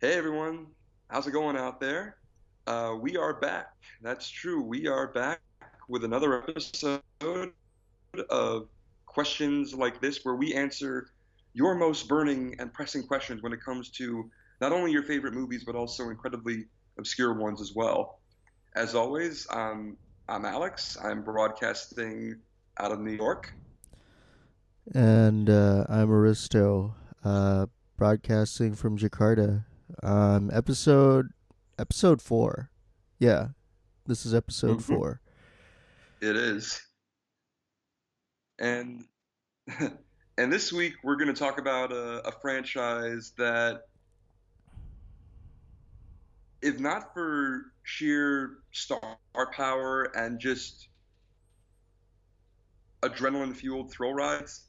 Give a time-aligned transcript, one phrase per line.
[0.00, 0.68] Hey everyone,
[1.10, 2.18] how's it going out there?
[2.68, 3.72] Uh, we are back.
[4.00, 4.62] That's true.
[4.62, 5.40] We are back
[5.88, 7.02] with another episode
[8.30, 8.68] of
[9.06, 11.08] questions like this, where we answer
[11.52, 14.30] your most burning and pressing questions when it comes to
[14.60, 18.20] not only your favorite movies, but also incredibly obscure ones as well.
[18.76, 19.96] As always, I'm
[20.28, 20.96] Alex.
[21.02, 22.36] I'm broadcasting
[22.78, 23.52] out of New York.
[24.94, 26.94] And uh, I'm Aristo,
[27.24, 29.64] uh, broadcasting from Jakarta.
[30.02, 31.30] Um, episode
[31.78, 32.70] episode four.
[33.18, 33.48] Yeah,
[34.06, 34.82] this is episode Mhm.
[34.82, 35.20] four.
[36.20, 36.80] It is.
[38.58, 39.04] And
[40.38, 43.82] and this week we're going to talk about a, a franchise that,
[46.62, 49.18] if not for sheer star
[49.52, 50.88] power and just
[53.02, 54.66] adrenaline fueled thrill rides,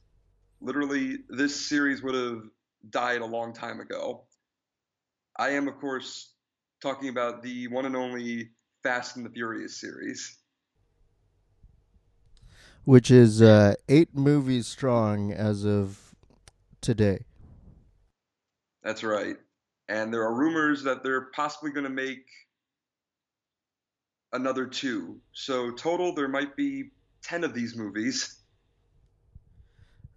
[0.61, 2.43] literally this series would have
[2.91, 4.23] died a long time ago.
[5.39, 6.35] I am, of course,
[6.81, 8.51] talking about the one and only
[8.83, 10.39] Fast and the Furious series.
[12.89, 16.15] which is uh, eight movies strong as of
[16.81, 17.19] today.
[18.81, 19.35] That's right.
[19.87, 22.25] And there are rumors that they're possibly going to make
[24.33, 25.19] another two.
[25.33, 26.85] So total, there might be
[27.21, 28.38] ten of these movies.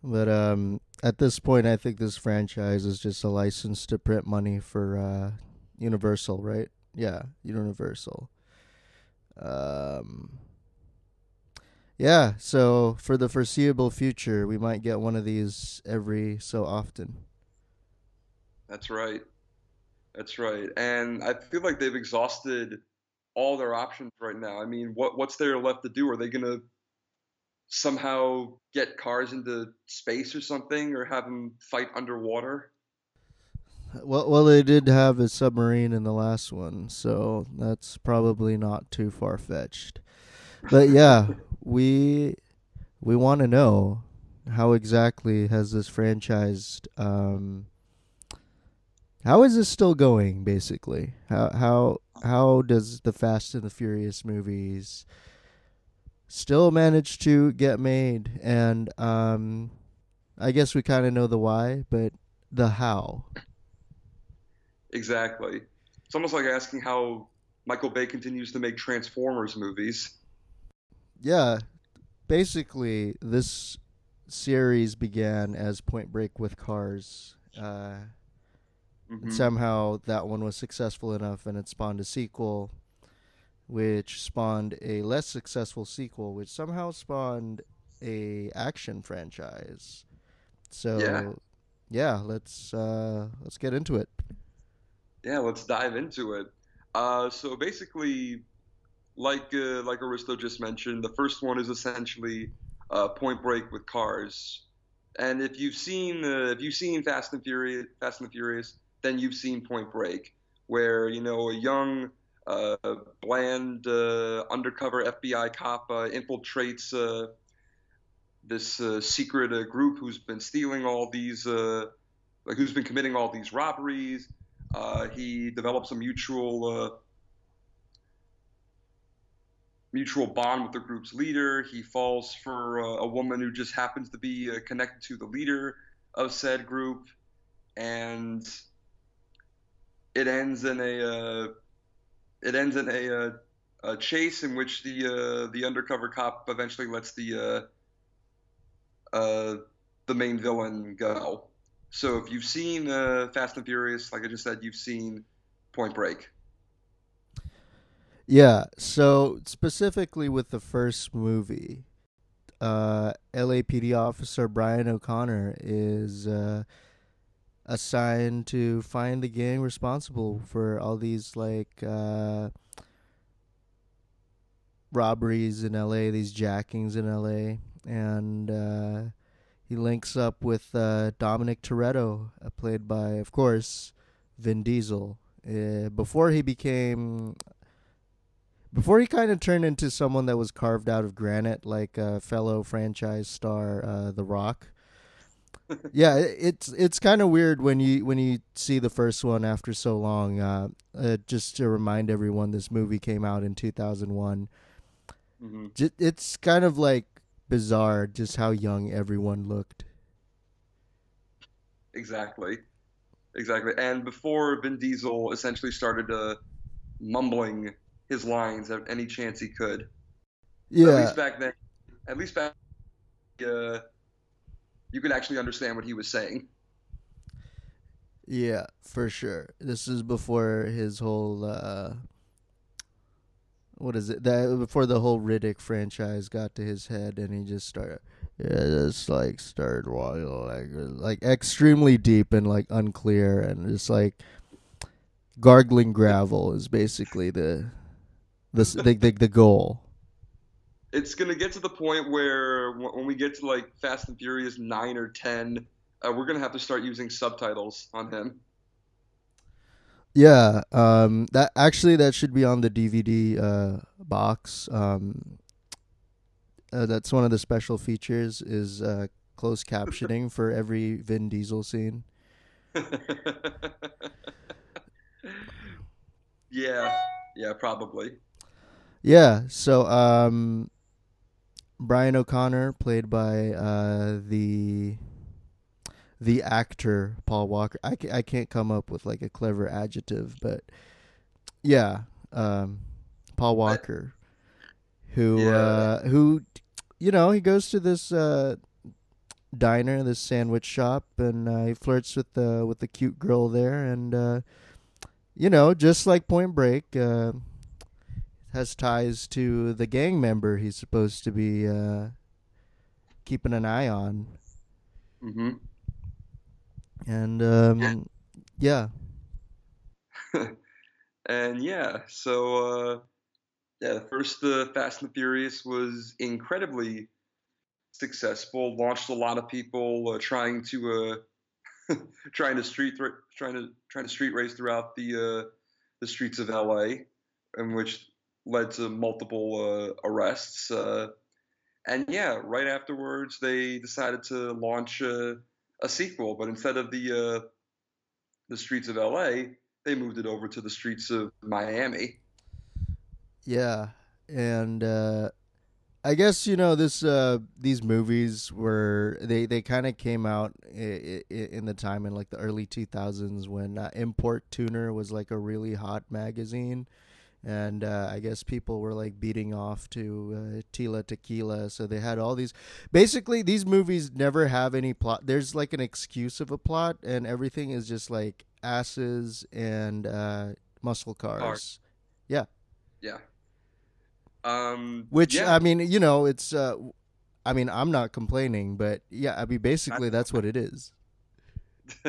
[0.05, 4.27] But um, at this point, I think this franchise is just a license to print
[4.27, 5.31] money for uh,
[5.79, 6.69] Universal, right?
[6.95, 8.29] Yeah, Universal.
[9.41, 10.39] Um,
[11.99, 17.19] yeah, so for the foreseeable future, we might get one of these every so often.
[18.69, 19.23] That's right.
[20.15, 20.69] That's right.
[20.77, 22.81] And I feel like they've exhausted
[23.35, 24.61] all their options right now.
[24.61, 26.11] I mean, what what's there left to do?
[26.11, 26.63] Are they going to
[27.73, 32.71] somehow get cars into space or something, or have them fight underwater?
[34.03, 38.91] Well, well, they did have a submarine in the last one, so that's probably not
[38.91, 40.01] too far fetched.
[40.71, 41.29] But yeah,
[41.65, 42.37] we
[43.01, 44.03] we want to know
[44.51, 47.67] how exactly has this franchise um
[49.25, 51.15] how is this still going basically?
[51.29, 55.07] How how how does the Fast and the Furious movies
[56.35, 59.71] still managed to get made and um
[60.39, 62.15] I guess we kind of know the why, but
[62.51, 63.27] the how.
[64.95, 65.61] Exactly.
[66.07, 67.29] It's almost like asking how
[67.67, 70.19] Michael Bay continues to make Transformers movies.
[71.21, 71.59] Yeah,
[72.29, 73.77] basically, this
[74.27, 77.37] series began as Point Break with cars.
[77.57, 77.99] Uh,
[79.11, 79.33] and Mhm.
[79.33, 82.71] somehow that one was successful enough, and it spawned a sequel,
[83.73, 87.63] which spawned a less successful sequel, which somehow spawned
[88.03, 90.05] a action franchise.
[90.71, 91.33] So, Yeah.
[91.89, 94.11] yeah, let's uh, let's get into it.
[95.25, 96.49] Yeah, let's dive into it.
[96.95, 98.43] Uh, so basically,
[99.17, 102.51] like uh, like Aristo just mentioned, the first one is essentially
[102.91, 104.67] uh, Point Break with cars.
[105.19, 108.77] And if you've seen uh, if you've seen Fast and Furious, Fast and the Furious,
[109.01, 110.35] then you've seen Point Break,
[110.67, 112.11] where you know a young,
[112.47, 112.77] uh,
[113.21, 117.29] bland uh, undercover FBI cop uh, infiltrates uh,
[118.45, 123.29] this uh, secret uh, group who's been stealing all these, like who's been committing all
[123.29, 124.29] these robberies.
[125.15, 127.01] He develops a mutual
[129.95, 131.63] mutual bond with the group's leader.
[131.63, 135.77] He falls for a woman who just happens to be connected to the leader
[136.15, 137.09] of said group,
[137.77, 138.49] and
[140.15, 141.53] it ends in a
[142.43, 143.31] it ends in a, uh,
[143.85, 147.69] a chase in which the uh, the undercover cop eventually lets the
[149.13, 149.57] uh,
[150.07, 151.45] the main villain go.
[151.91, 155.25] So if you've seen Fast and Furious, like I just said, you've seen
[155.73, 156.31] Point Break.
[158.27, 161.85] Yeah, so specifically with the first movie,
[162.63, 166.63] uh, LAPD officer Brian O'Connor is uh,
[167.67, 172.51] assigned to find the gang responsible for all these like uh,
[174.93, 179.03] robberies in LA, these jackings in LA, and uh,
[179.65, 183.93] he links up with uh, Dominic Toretto, uh, played by, of course,
[184.39, 185.19] Vin Diesel.
[185.49, 187.35] Uh, before he became
[188.73, 192.21] before he kind of turned into someone that was carved out of granite, like a
[192.21, 194.72] fellow franchise star, uh, The Rock.
[195.93, 199.73] Yeah, it's it's kind of weird when you when you see the first one after
[199.73, 200.41] so long.
[200.41, 200.69] Uh,
[200.99, 204.49] uh, just to remind everyone, this movie came out in two thousand one.
[205.41, 207.05] hmm J- It's kind of like
[207.49, 209.85] bizarre just how young everyone looked.
[211.95, 212.59] Exactly.
[213.37, 213.73] exactly.
[213.79, 216.37] And before Vin Diesel essentially started uh,
[217.01, 217.71] mumbling
[218.09, 219.85] his lines at any chance he could.
[220.71, 220.89] Yeah.
[220.89, 221.53] At least back then.
[222.09, 222.55] At least back.
[223.47, 223.81] Uh,
[224.93, 226.49] you could actually understand what he was saying.
[228.27, 229.51] Yeah, for sure.
[229.61, 231.95] This is before his whole uh
[233.75, 234.23] what is it?
[234.23, 237.99] That before the whole Riddick franchise got to his head and he just started
[238.39, 244.15] yeah, just like started walking like like extremely deep and like unclear and just like
[245.41, 247.67] gargling gravel is basically the
[248.53, 249.83] the the, the, the goal.
[250.93, 254.59] It's gonna get to the point where when we get to like Fast and Furious
[254.59, 255.67] nine or ten,
[256.03, 258.41] uh, we're gonna have to start using subtitles on him.
[260.15, 264.69] Yeah, um, that actually that should be on the DVD uh, box.
[264.71, 265.39] Um,
[266.73, 269.07] uh, that's one of the special features is uh,
[269.37, 272.05] closed captioning for every Vin Diesel scene.
[276.51, 276.95] yeah,
[277.37, 278.19] yeah, probably.
[279.03, 280.71] Yeah, so um,
[281.87, 284.97] Brian O'Connor, played by uh, the
[286.21, 287.79] the actor Paul Walker.
[287.83, 290.63] I, ca- I can't come up with like a clever adjective, but
[291.63, 292.03] yeah,
[292.33, 292.79] um,
[293.37, 294.15] Paul Walker,
[295.15, 295.57] who Yeah.
[295.57, 296.43] uh, who
[297.01, 298.57] you know he goes to this uh,
[299.57, 303.85] diner, this sandwich shop, and uh, he flirts with the with the cute girl there,
[303.85, 304.41] and uh,
[305.35, 306.85] you know just like Point Break.
[308.53, 312.09] Has ties to the gang member he's supposed to be uh,
[313.25, 314.27] keeping an eye on.
[315.21, 315.53] hmm
[317.07, 318.09] And um,
[318.59, 318.89] yeah,
[321.27, 322.99] and yeah, so uh,
[323.81, 327.09] yeah, the first uh, Fast and the Furious was incredibly
[327.93, 328.77] successful.
[328.77, 331.21] Launched a lot of people uh, trying to
[331.91, 331.95] uh,
[332.33, 332.95] trying to street
[333.37, 335.49] trying to trying to street race throughout the uh,
[336.01, 336.95] the streets of LA,
[337.59, 338.07] in which
[338.47, 340.71] led to multiple uh, arrests.
[340.71, 341.09] Uh,
[341.87, 345.35] and yeah, right afterwards they decided to launch uh,
[345.83, 347.47] a sequel, but instead of the uh,
[348.49, 349.31] the streets of LA,
[349.85, 352.21] they moved it over to the streets of Miami.
[353.45, 353.89] yeah,
[354.29, 355.31] and uh,
[356.05, 357.03] I guess you know this.
[357.03, 362.07] Uh, these movies were they they kind of came out i- i- in the time
[362.07, 366.87] in like the early two thousands when Import Tuner was like a really hot magazine.
[367.45, 371.99] And uh, I guess people were like beating off to uh, Tila Tequila, so they
[371.99, 372.53] had all these.
[372.93, 375.27] Basically, these movies never have any plot.
[375.27, 380.49] There's like an excuse of a plot, and everything is just like asses and uh,
[380.83, 381.41] muscle cars.
[381.41, 381.81] Cars.
[382.29, 382.45] Yeah.
[383.01, 383.19] Yeah.
[384.45, 385.55] Um, Which yeah.
[385.55, 386.53] I mean, you know, it's.
[386.53, 386.77] Uh,
[387.45, 390.93] I mean, I'm not complaining, but yeah, I mean, basically, that's what it is.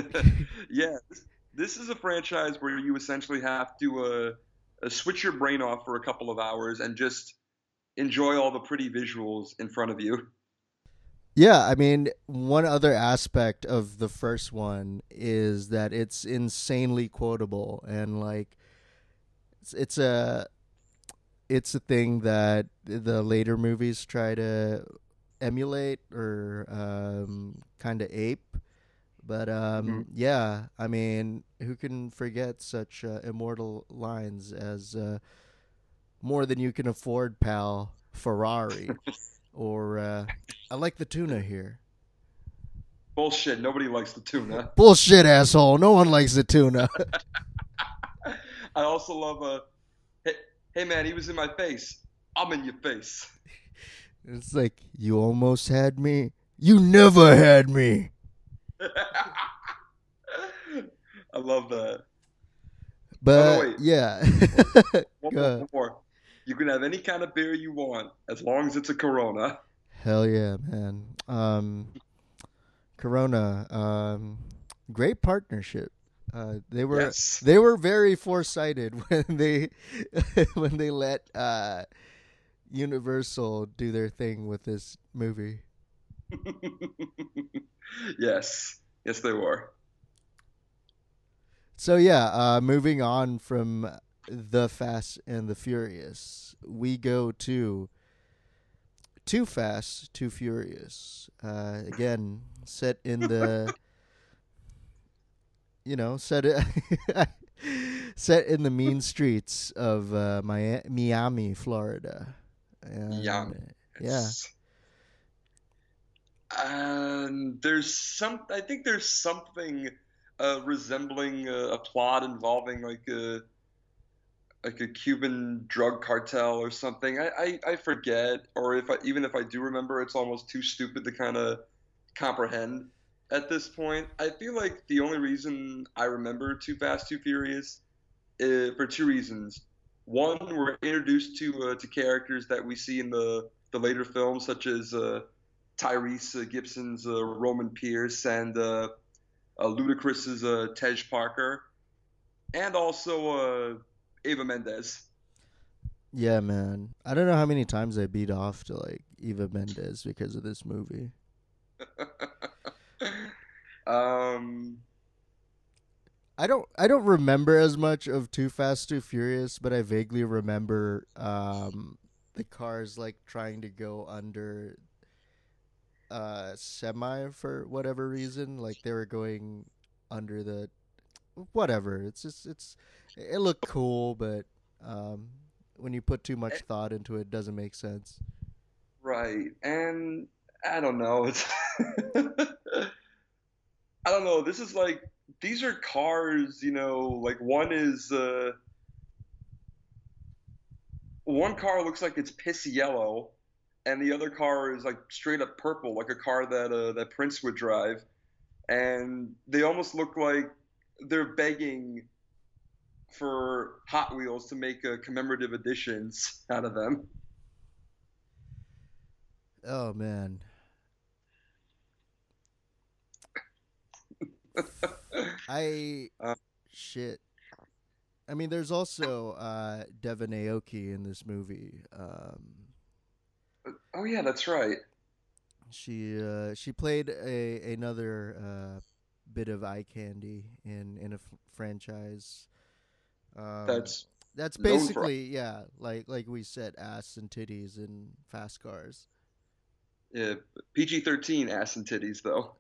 [0.70, 4.36] yeah, this, this is a franchise where you essentially have to
[4.84, 7.36] uh, switch your brain off for a couple of hours and just
[7.98, 10.28] enjoy all the pretty visuals in front of you.
[11.36, 17.84] Yeah, I mean, one other aspect of the first one is that it's insanely quotable
[17.88, 18.56] and like
[19.62, 20.48] it's, it's a
[21.50, 24.86] it's a thing that the later movies try to
[25.42, 28.58] emulate or um, kind of ape.
[29.26, 30.06] But um, Mhm.
[30.14, 35.20] yeah, I mean, who can forget such uh, immortal lines as uh,
[36.22, 38.92] "More than you can afford, pal." Ferrari,
[39.54, 40.28] or uh,
[40.70, 41.80] I like the tuna here.
[43.16, 43.60] Bullshit.
[43.60, 44.72] Nobody likes the tuna.
[44.76, 45.78] Bullshit, asshole.
[45.80, 46.88] No one likes the tuna.
[48.76, 49.60] I also love uh,
[50.24, 50.34] hey,
[50.74, 52.00] hey man, he was in my face.
[52.36, 53.28] I'm in your face.
[54.28, 56.32] it's like you almost had me.
[56.58, 58.12] You never had me.
[61.34, 62.04] I love that.
[63.22, 63.76] But wait.
[63.80, 64.24] yeah,
[65.22, 65.98] One more, one more.
[66.46, 69.60] You can have any kind of beer you want as long as it's a Corona.
[70.04, 71.06] hell yeah, man.
[71.30, 71.88] Um,
[72.98, 74.40] Corona, um,
[74.92, 75.92] great partnership.
[76.34, 77.40] Uh, they were Yes.
[77.40, 79.70] they were very foresighted when they
[80.56, 81.84] when they let uh,
[82.72, 85.60] Universal do their thing with this movie.
[88.20, 88.80] Yes.
[89.06, 89.72] Yes, they were.
[91.76, 93.90] So yeah, uh, moving on from
[94.30, 97.90] the Fast and the Furious, we go to
[99.26, 101.30] Too Fast, Too Furious.
[101.44, 103.74] Uh, again, set in the
[105.84, 106.64] you know set it
[108.16, 112.36] set in the mean streets of uh, Miami, Florida.
[112.82, 113.14] And.
[113.14, 113.46] Yeah.
[114.00, 114.50] It's-
[116.64, 118.42] Um, there's some.
[118.50, 119.90] I think there's something
[120.40, 123.42] uh, resembling a, a plot involving like a
[124.64, 127.20] like a Cuban drug cartel or something.
[127.20, 130.62] I, I, I forget, or if I, even if I do remember, it's almost too
[130.62, 131.60] stupid to kind of
[132.16, 132.90] comprehend
[133.32, 134.08] at this point.
[134.20, 137.82] I feel like the only reason I remember Too Fast, Too Furious
[138.42, 139.62] uh, for two reasons.
[140.06, 144.46] One, we're introduced to uh, to characters that we see in the the later films,
[144.46, 145.22] such as uh,
[145.78, 148.90] Tyrese uh, Gibson's uh, Roman Pierce and uh,
[149.60, 150.44] Ludacris's
[150.76, 151.64] Tej Parker,
[152.54, 153.80] and also
[154.26, 155.04] Eva Mendes.
[156.14, 156.94] Yeah, man.
[157.06, 160.44] I don't know how many times I beat off to like Eva Mendes because of
[160.44, 161.10] this movie.
[163.88, 164.78] um
[166.38, 170.24] I don't I don't remember as much of Too Fast Too Furious, but I vaguely
[170.24, 171.98] remember um
[172.36, 174.78] the cars like trying to go under
[176.14, 179.66] uh semi for whatever reason, like they were going
[180.12, 180.70] under the
[181.54, 181.98] whatever.
[181.98, 182.76] It's just it's
[183.18, 184.46] it looked cool, but
[184.86, 185.28] um,
[185.76, 188.20] when you put too much thought into it, it doesn't make sense.
[189.02, 190.28] Right, and
[190.70, 191.26] I don't know.
[191.26, 191.46] It's
[192.16, 194.42] I don't know.
[194.42, 195.02] This is like
[195.42, 196.62] these are cars.
[196.62, 198.12] You know, like one is.
[198.12, 198.52] Uh,
[201.26, 203.30] one car looks like it's piss yellow,
[203.86, 207.12] and the other car is like straight up purple, like a car that uh, that
[207.12, 208.04] Prince would drive,
[208.70, 210.50] and they almost look like
[211.08, 212.04] they're begging
[213.12, 217.08] for Hot Wheels to make uh, commemorative editions out of them.
[219.68, 220.40] Oh man.
[225.50, 226.36] I uh,
[226.72, 227.20] shit.
[228.28, 231.82] I mean, there's also uh, Devon Aoki in this movie.
[231.98, 232.63] Um,
[233.94, 234.78] oh yeah, that's right.
[235.70, 238.80] She uh, she played a another uh,
[239.34, 241.22] bit of eye candy in in a f-
[241.52, 242.48] franchise.
[243.36, 245.32] Um, that's that's basically for...
[245.32, 249.08] yeah, like like we said, ass and titties in fast cars.
[250.12, 250.36] Yeah,
[250.74, 252.54] PG thirteen ass and titties though.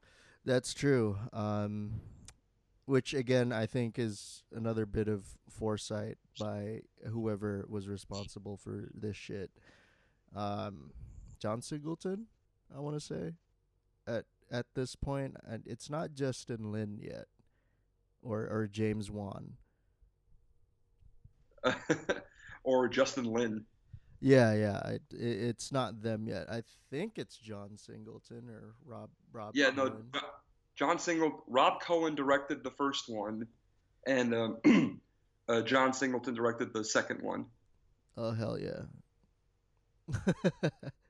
[0.46, 1.18] That's true.
[1.32, 2.02] Um,
[2.86, 9.16] which again, I think is another bit of foresight by whoever was responsible for this
[9.16, 9.52] shit.
[10.36, 10.92] Um,
[11.44, 12.28] John Singleton,
[12.74, 13.34] I want to say,
[14.08, 17.26] at at this point, and it's not Justin Lin yet,
[18.22, 19.58] or or James Wan,
[22.64, 23.66] or Justin Lin.
[24.22, 26.50] Yeah, yeah, it, it, it's not them yet.
[26.50, 29.54] I think it's John Singleton or Rob Rob.
[29.54, 30.06] Yeah, Cohen.
[30.14, 30.22] no,
[30.78, 31.40] John Singleton.
[31.50, 33.46] Rob Cohen directed the first one,
[34.08, 35.02] and um,
[35.50, 37.48] uh, John Singleton directed the second one.
[38.16, 38.84] Oh hell yeah!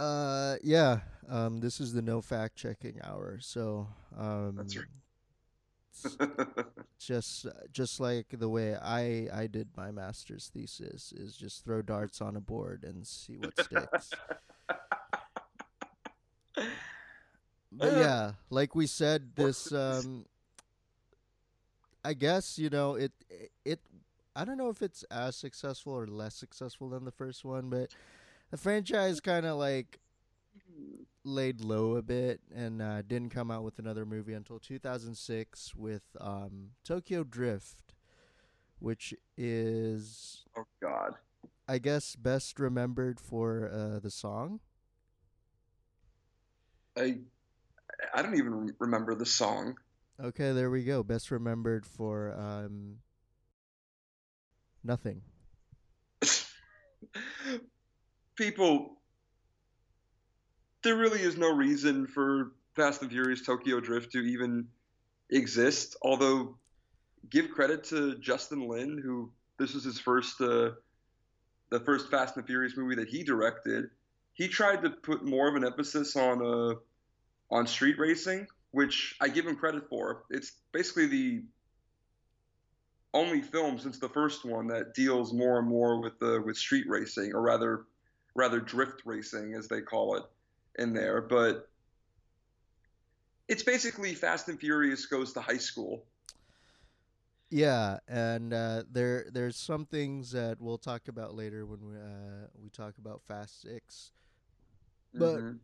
[0.00, 1.00] uh, yeah.
[1.28, 3.86] Um, this is the no fact checking hour, so
[4.18, 4.86] um, that's right.
[6.98, 12.20] just just like the way I I did my master's thesis is just throw darts
[12.20, 14.10] on a board and see what sticks.
[17.70, 20.24] but yeah, like we said, this um,
[22.04, 23.12] I guess you know it
[23.64, 23.80] it
[24.34, 27.90] I don't know if it's as successful or less successful than the first one, but
[28.50, 30.00] the franchise kind of like
[31.24, 36.02] laid low a bit and uh, didn't come out with another movie until 2006 with
[36.20, 37.94] um, Tokyo Drift,
[38.78, 41.14] which is oh god,
[41.68, 44.60] I guess best remembered for uh, the song.
[46.96, 47.18] I
[48.14, 49.76] I don't even remember the song.
[50.22, 51.02] Okay, there we go.
[51.02, 52.96] Best remembered for um,
[54.84, 55.22] nothing.
[58.40, 58.96] People
[60.82, 64.66] there really is no reason for Fast and Furious Tokyo Drift to even
[65.28, 65.94] exist.
[66.00, 66.56] Although,
[67.28, 70.70] give credit to Justin Lin, who this was his first, uh,
[71.68, 73.90] the first Fast and Furious movie that he directed.
[74.32, 76.76] He tried to put more of an emphasis on uh,
[77.54, 80.22] on street racing, which I give him credit for.
[80.30, 81.42] It's basically the
[83.12, 86.86] only film since the first one that deals more and more with the with street
[86.88, 87.84] racing, or rather,
[88.34, 90.24] rather drift racing, as they call it
[90.78, 91.68] in there, but
[93.48, 96.04] it's basically Fast and Furious goes to high school.
[97.50, 102.46] Yeah, and uh, there there's some things that we'll talk about later when we uh,
[102.62, 104.12] we talk about Fast Six,
[105.12, 105.56] but mm-hmm.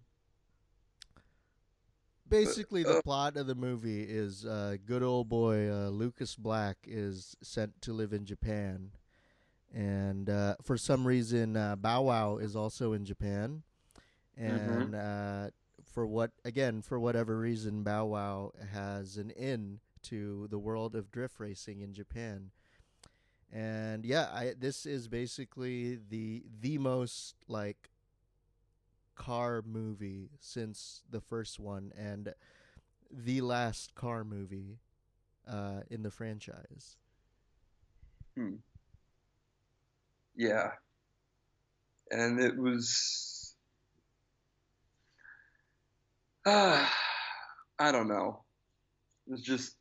[2.29, 6.35] basically but, uh, the plot of the movie is uh, good old boy uh, Lucas
[6.35, 8.91] Black is sent to live in Japan,
[9.77, 13.63] and uh, for some reason Bow Wow is also in Japan,
[14.47, 14.71] Mm-hmm.
[14.71, 14.95] and mm-hmm.
[14.95, 15.51] uh,
[15.85, 21.11] for what again for whatever reason Bow Wow has an in to the world of
[21.13, 22.51] drift racing in Japan.
[23.53, 27.91] And yeah, I this is basically the the most like
[29.15, 32.35] car movie since the first one and
[33.11, 34.79] the last car movie
[35.49, 36.97] uh, in the franchise.
[38.37, 38.57] Hmm.
[40.37, 40.71] Yeah.
[42.11, 43.55] And it was.
[46.45, 46.87] Uh,
[47.79, 48.43] I don't know.
[49.29, 49.75] It's just.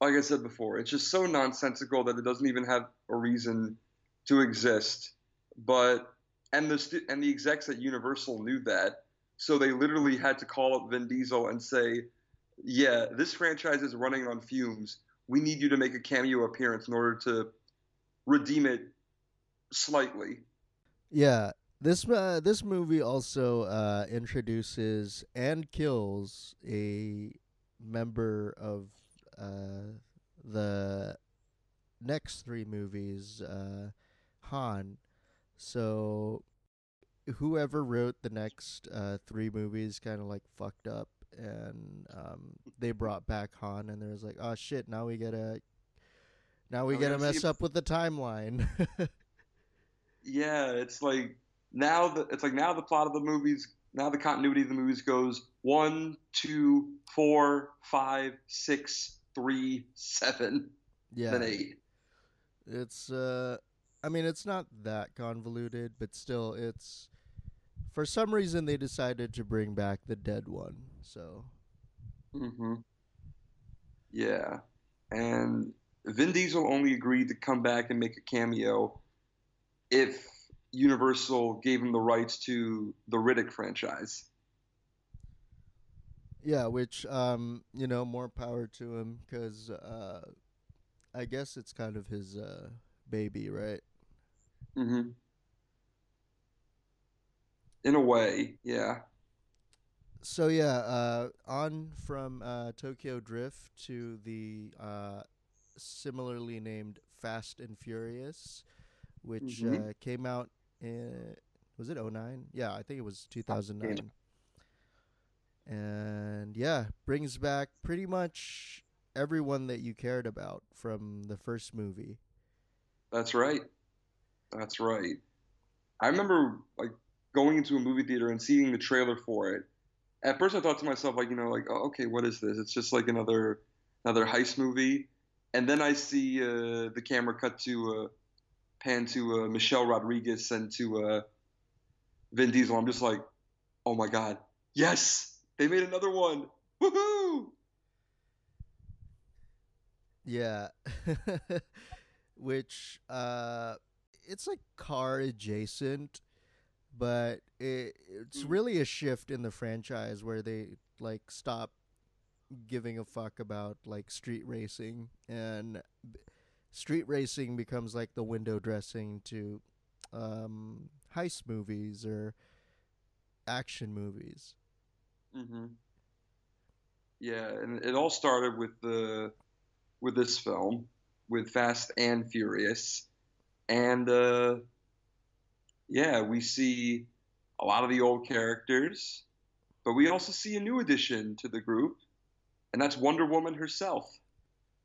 [0.00, 3.76] Like I said before, it's just so nonsensical that it doesn't even have a reason
[4.26, 5.12] to exist.
[5.64, 6.12] But
[6.52, 9.04] and the and the execs at Universal knew that,
[9.36, 12.06] so they literally had to call up Vin Diesel and say,
[12.64, 14.98] "Yeah, this franchise is running on fumes.
[15.28, 17.52] We need you to make a cameo appearance in order to
[18.26, 18.82] redeem it
[19.72, 20.40] slightly."
[21.10, 27.32] Yeah, this uh, this movie also uh, introduces and kills a
[27.80, 28.88] member of
[29.38, 29.98] uh,
[30.44, 31.16] the
[32.00, 33.90] next three movies, uh,
[34.42, 34.98] Han.
[35.56, 36.44] So
[37.36, 42.92] whoever wrote the next uh, three movies kind of like fucked up, and um, they
[42.92, 45.60] brought back Han, and there's like, oh shit, now we gotta,
[46.72, 48.66] now we gotta mess see- up with the timeline.
[50.24, 51.36] Yeah, it's like
[51.72, 54.74] now the it's like now the plot of the movies now the continuity of the
[54.74, 60.70] movies goes one, two, four, five, six, three, seven,
[61.14, 61.78] yeah, then eight.
[62.66, 63.56] It's uh
[64.02, 67.08] I mean it's not that convoluted, but still it's
[67.92, 70.76] for some reason they decided to bring back the dead one.
[71.00, 71.44] So
[72.32, 72.76] hmm
[74.12, 74.60] Yeah,
[75.10, 75.72] and
[76.04, 79.00] Vin Diesel only agreed to come back and make a cameo
[79.90, 80.26] if
[80.72, 84.24] Universal gave him the rights to the Riddick franchise.
[86.44, 90.20] yeah, which um you know more power to him cuz uh
[91.14, 92.70] I guess it's kind of his uh
[93.08, 93.80] baby, right?
[94.76, 95.10] Mm-hmm.
[97.84, 99.00] In a way, yeah.
[100.22, 105.22] So yeah, uh on from uh Tokyo Drift to the uh
[105.76, 108.64] similarly named Fast and Furious
[109.24, 109.90] which Mhm.
[109.90, 111.36] uh, came out in
[111.78, 112.48] was it 09?
[112.52, 114.10] Yeah, I think it was 2009.
[115.66, 122.18] And yeah, brings back pretty much everyone that you cared about from the first movie.
[123.12, 123.60] That's right.
[124.50, 125.16] That's right.
[126.00, 126.90] I remember like
[127.32, 129.64] going into a movie theater and seeing the trailer for it.
[130.24, 132.58] At first, I thought to myself, like, you know, like, oh, okay, what is this?
[132.58, 133.60] It's just like another
[134.04, 135.08] another heist movie.
[135.54, 138.08] And then I see uh, the camera cut to uh,
[138.80, 141.20] pan to uh, Michelle Rodriguez and to uh,
[142.32, 142.76] Vin Diesel.
[142.76, 143.20] I'm just like,
[143.86, 144.38] oh my god,
[144.74, 146.46] yes, they made another one.
[146.82, 147.46] Woohoo!
[150.24, 150.68] Yeah.
[152.36, 153.74] Which uh
[154.24, 156.20] it's like car adjacent,
[156.96, 158.50] but it, it's Mhm.
[158.50, 161.72] really a shift in the franchise where they like stop
[162.68, 165.82] giving a fuck about like street racing and
[166.72, 169.60] street racing becomes like the window dressing to
[170.12, 172.34] um heist movies or
[173.46, 174.54] action movies.
[175.34, 175.76] hmm
[177.20, 179.32] Yeah, and it all started with the
[180.00, 180.88] with this film,
[181.28, 183.08] with Fast and Furious,
[183.68, 184.56] and uh,
[185.88, 187.06] yeah, we see
[187.60, 189.24] a lot of the old characters,
[189.84, 191.96] but we also see a new addition to the group,
[192.72, 194.18] and that's Wonder Woman herself.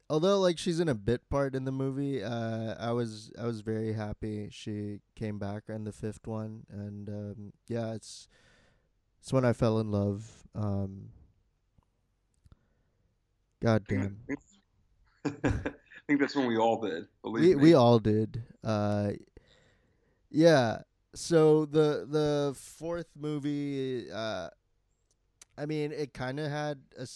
[0.10, 3.62] Although like she's in a bit part in the movie, uh, I was I was
[3.62, 8.30] very happy she came back in the fifth one, and um, yeah, it's
[9.20, 10.32] it's when I fell in love.
[10.56, 11.10] Um,
[13.62, 14.18] God damn,
[15.26, 15.52] I
[16.08, 17.08] think that's when we all did.
[17.24, 17.56] we me.
[17.56, 18.44] we all did.
[18.64, 19.12] Uh,
[20.30, 20.80] yeah.
[21.16, 24.50] So the the fourth movie, uh,
[25.58, 27.08] I mean, it kind of had a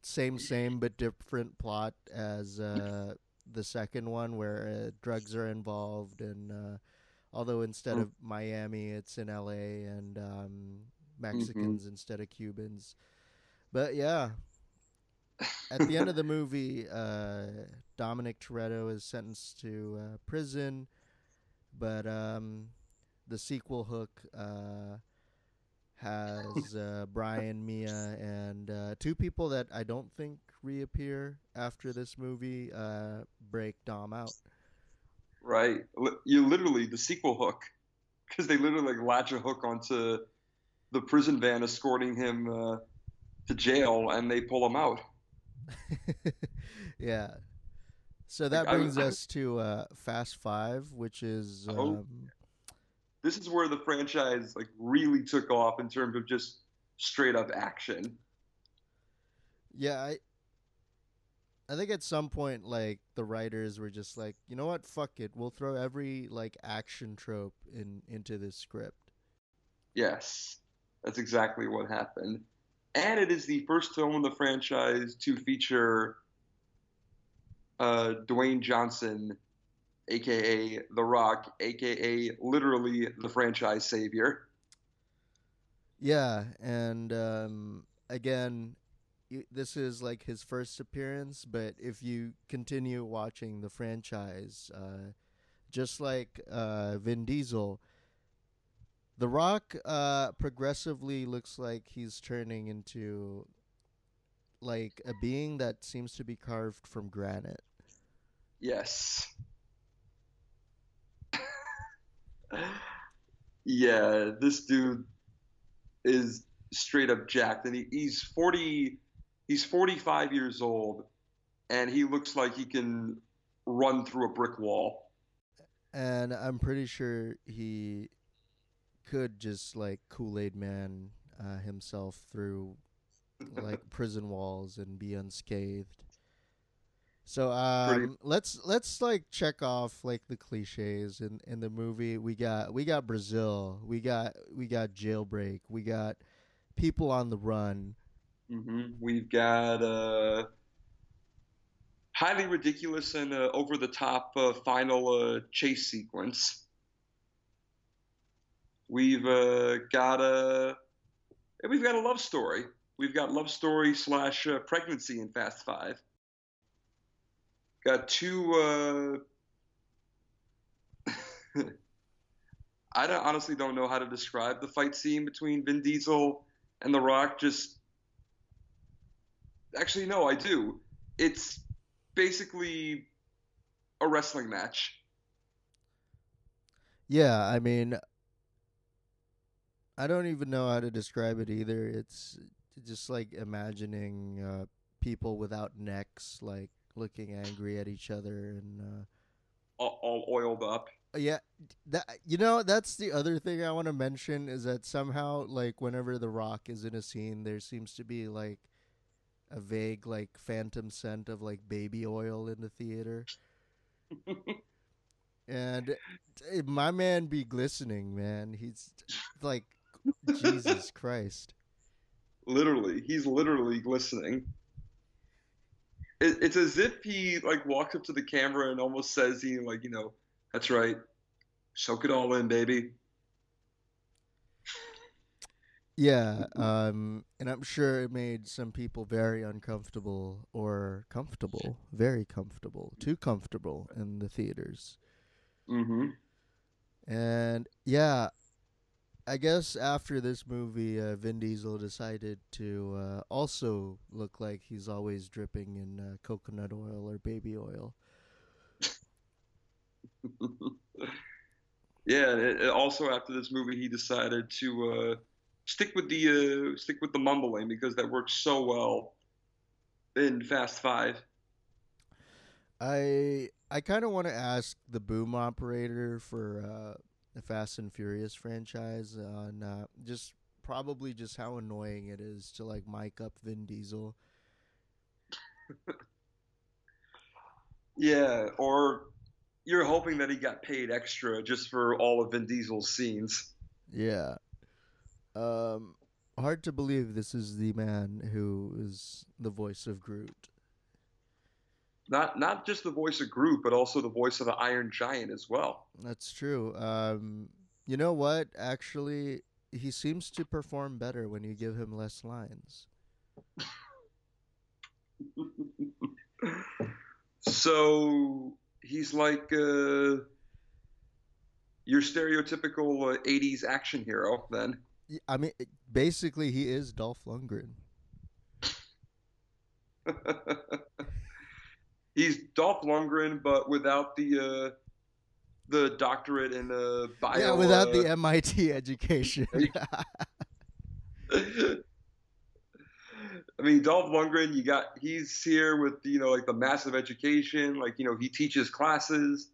[0.00, 3.14] same same but different plot as uh,
[3.50, 6.78] the second one, where uh, drugs are involved, and uh,
[7.32, 8.02] although instead Mm.
[8.02, 9.84] of Miami, it's in L.A.
[9.84, 10.78] and um,
[11.18, 12.94] Mexicans instead of Cubans.
[13.72, 14.30] But yeah,
[15.70, 17.46] at the end of the movie, uh,
[17.96, 20.86] Dominic Toretto is sentenced to uh, prison,
[21.76, 22.68] but um,
[23.26, 24.96] the sequel hook uh,
[26.00, 32.16] has uh, Brian, Mia, and uh, two people that I don't think reappear after this
[32.18, 34.32] movie uh, break Dom out.
[35.42, 35.80] Right.
[36.24, 37.62] You literally the sequel hook
[38.28, 40.18] because they literally like latch a hook onto
[40.92, 42.76] the prison van escorting him uh,
[43.48, 45.00] to jail, and they pull him out.
[46.98, 47.28] yeah.
[48.26, 51.96] So that Like, brings I- us to uh, Fast Five, which is Oh.
[51.98, 52.06] um,
[53.22, 56.58] This is where the franchise like really took off in terms of just
[56.96, 58.16] straight up action.
[59.76, 60.00] yeah.
[60.00, 60.18] I
[61.68, 65.20] I think at some point, like the writers were just like, you know what, fuck
[65.20, 69.12] it, we'll throw every like action trope in into this script.
[69.94, 70.58] Yes,
[71.04, 72.40] that's exactly what happened.
[72.96, 76.16] And it is the first film in the franchise to feature
[77.78, 79.36] uh, Dwayne Johnson,
[80.10, 84.48] aka The Rock, aka literally the franchise savior.
[86.00, 88.76] Yeah, and um, again,
[89.52, 95.12] this is like his first appearance, but if you continue watching the franchise, uh,
[95.70, 97.80] just like uh, Vin Diesel,
[99.18, 103.46] The Rock uh, progressively looks like he's turning into
[104.60, 107.62] like a being that seems to be carved from granite.
[108.58, 109.26] Yes.
[113.64, 115.04] Yeah, this dude
[116.04, 118.98] is straight up jacked, and he, he's forty.
[119.48, 121.04] He's forty-five years old,
[121.68, 123.16] and he looks like he can
[123.66, 125.10] run through a brick wall.
[125.92, 128.08] And I'm pretty sure he
[129.06, 131.10] could just like Kool Aid Man
[131.40, 132.76] uh, himself through
[133.60, 136.04] like prison walls and be unscathed.
[137.30, 142.18] So um, let's let's like check off like the cliches in, in the movie.
[142.18, 146.16] We got we got Brazil, we got we got jailbreak, we got
[146.74, 147.94] people on the run.
[148.50, 150.46] hmm We've got uh,
[152.16, 156.64] highly ridiculous and uh, over-the-top uh, final uh, chase sequence.
[158.88, 160.76] We've uh, got a
[161.68, 162.64] we've got a love story.
[162.98, 166.02] We've got love story slash uh, pregnancy in Fast Five.
[167.84, 169.20] Got two.
[171.06, 171.62] Uh,
[172.92, 176.44] I don't, honestly don't know how to describe the fight scene between Vin Diesel
[176.82, 177.38] and The Rock.
[177.40, 177.78] Just
[179.78, 180.80] actually, no, I do.
[181.18, 181.60] It's
[182.14, 183.06] basically
[184.00, 184.96] a wrestling match.
[187.08, 187.98] Yeah, I mean,
[189.98, 191.86] I don't even know how to describe it either.
[191.86, 192.38] It's
[192.86, 194.64] just like imagining uh,
[195.00, 199.04] people without necks, like looking angry at each other, and uh,
[199.78, 200.88] all, all oiled up.
[201.16, 201.38] yeah,
[201.86, 205.80] that you know that's the other thing I want to mention is that somehow, like,
[205.80, 208.58] whenever The Rock is in a scene, there seems to be like
[209.50, 213.26] a vague, like, phantom scent of like baby oil in the theater.
[215.50, 215.96] And
[216.52, 218.52] eh, my man be glistening, man.
[218.52, 218.90] He's
[219.42, 219.64] like,
[220.40, 221.54] Jesus Christ.
[222.46, 224.44] Literally, he's literally glistening.
[226.20, 229.58] It, it's as if he like walks up to the camera and almost says, "He
[229.58, 230.12] like, you know,
[230.52, 230.96] that's right,
[231.74, 232.90] soak it all in, baby."
[235.96, 242.94] Yeah, um, and I'm sure it made some people very uncomfortable or comfortable, very comfortable,
[242.98, 244.96] too comfortable in the theaters.
[245.68, 246.08] mm-hmm.
[247.06, 248.28] And yeah,
[249.30, 254.88] I guess after this movie, uh, Vin Diesel decided to uh, also look like he's
[254.88, 257.94] always dripping in uh, coconut oil or baby oil.
[262.06, 265.16] Yeah, it, it- also after this movie, he decided to uh,
[265.66, 269.14] stick with the uh, stick with the mumbling because that works so well
[270.16, 271.22] in Fast Five.
[272.80, 277.00] I I kind of want to ask the boom operator for uh,
[277.34, 282.64] the Fast and Furious franchise on uh, just probably just how annoying it is to
[282.64, 284.14] like mic up Vin Diesel.
[287.96, 289.02] Yeah, or
[289.64, 293.52] you're hoping that he got paid extra just for all of Vin Diesel's scenes.
[293.92, 294.36] Yeah.
[295.36, 295.94] Um,
[296.38, 300.48] hard to believe this is the man who is the voice of Groot.
[302.10, 305.30] Not not just the voice of Groot, but also the voice of the Iron Giant
[305.30, 305.86] as well.
[306.02, 306.74] That's true.
[306.76, 307.48] Um,
[307.86, 308.48] you know what?
[308.58, 312.88] Actually, he seems to perform better when you give him less lines.
[317.42, 320.24] So he's like uh,
[321.84, 324.78] your stereotypical uh, '80s action hero, then.
[325.26, 325.52] I mean,
[325.90, 327.70] basically, he is Dolph Lundgren.
[332.14, 334.70] he's Dolph Lundgren, but without the uh,
[335.68, 337.38] the doctorate in the bio.
[337.38, 339.46] yeah, without uh, the MIT education.
[343.58, 347.74] I mean, Dolph Lundgren, you got he's here with you know like the massive education,
[347.74, 349.48] like you know he teaches classes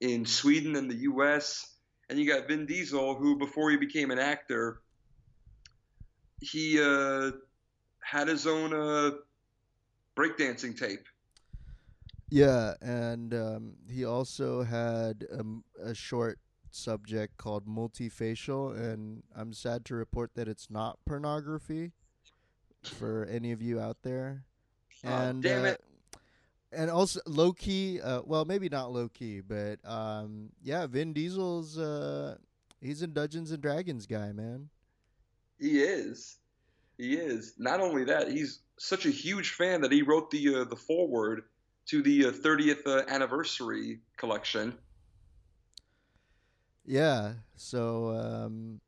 [0.00, 1.72] in Sweden and the U.S.
[2.08, 4.80] And you got Vin Diesel, who before he became an actor,
[6.40, 7.32] he uh,
[8.00, 9.10] had his own uh,
[10.16, 11.06] breakdancing tape.
[12.30, 16.38] Yeah, and um, he also had um, a short
[16.70, 21.92] subject called multifacial, and I'm sad to report that it's not pornography
[22.82, 24.44] for any of you out there.
[25.04, 25.80] Oh, And damn uh, it.
[26.72, 31.78] and also low key, uh, well, maybe not low key, but um, yeah, Vin Diesel's
[31.78, 32.36] uh,
[32.80, 34.68] he's a Dungeons and Dragons guy, man.
[35.58, 36.38] He is.
[36.98, 37.54] He is.
[37.58, 41.42] Not only that, he's such a huge fan that he wrote the uh, the foreword
[41.86, 44.74] to the uh, 30th uh, anniversary collection.
[46.84, 48.80] Yeah, so um,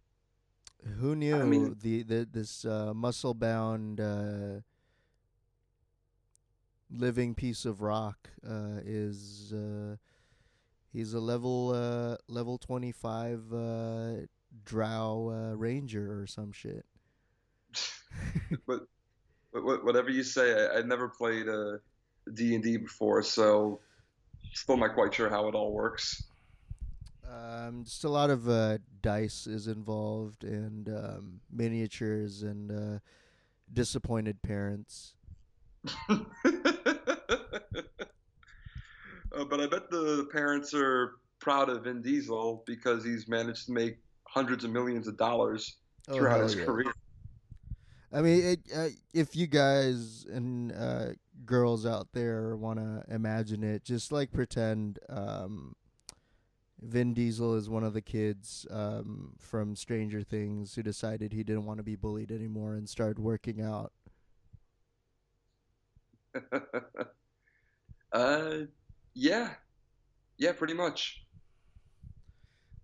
[1.01, 4.61] who knew I mean- the, the this uh, muscle bound uh,
[6.91, 9.97] living piece of rock uh, is uh,
[10.93, 14.13] he's a level uh, level twenty five uh,
[14.65, 16.87] Drow uh, ranger or some shit.
[18.67, 18.87] but,
[19.53, 21.79] but whatever you say, I, I'd never played uh,
[22.35, 23.81] D and D before, so
[24.53, 26.25] still not quite sure how it all works.
[27.29, 32.99] Um, just a lot of uh, dice is involved and um, miniatures and uh,
[33.73, 35.14] disappointed parents.
[36.09, 36.17] uh,
[39.33, 43.99] but I bet the parents are proud of Vin Diesel because he's managed to make
[44.25, 45.77] hundreds of millions of dollars
[46.09, 46.64] Oh, throughout his yeah.
[46.64, 46.93] career.
[48.12, 51.09] I mean, it, uh, if you guys and uh,
[51.49, 55.75] girls out there want to imagine it, just like pretend um,
[56.81, 61.65] Vin Diesel is one of the kids um, from Stranger Things who decided he didn't
[61.65, 63.93] want to be bullied anymore and started working out.
[68.13, 68.51] uh,
[69.15, 69.55] yeah,
[70.37, 71.25] yeah, pretty much.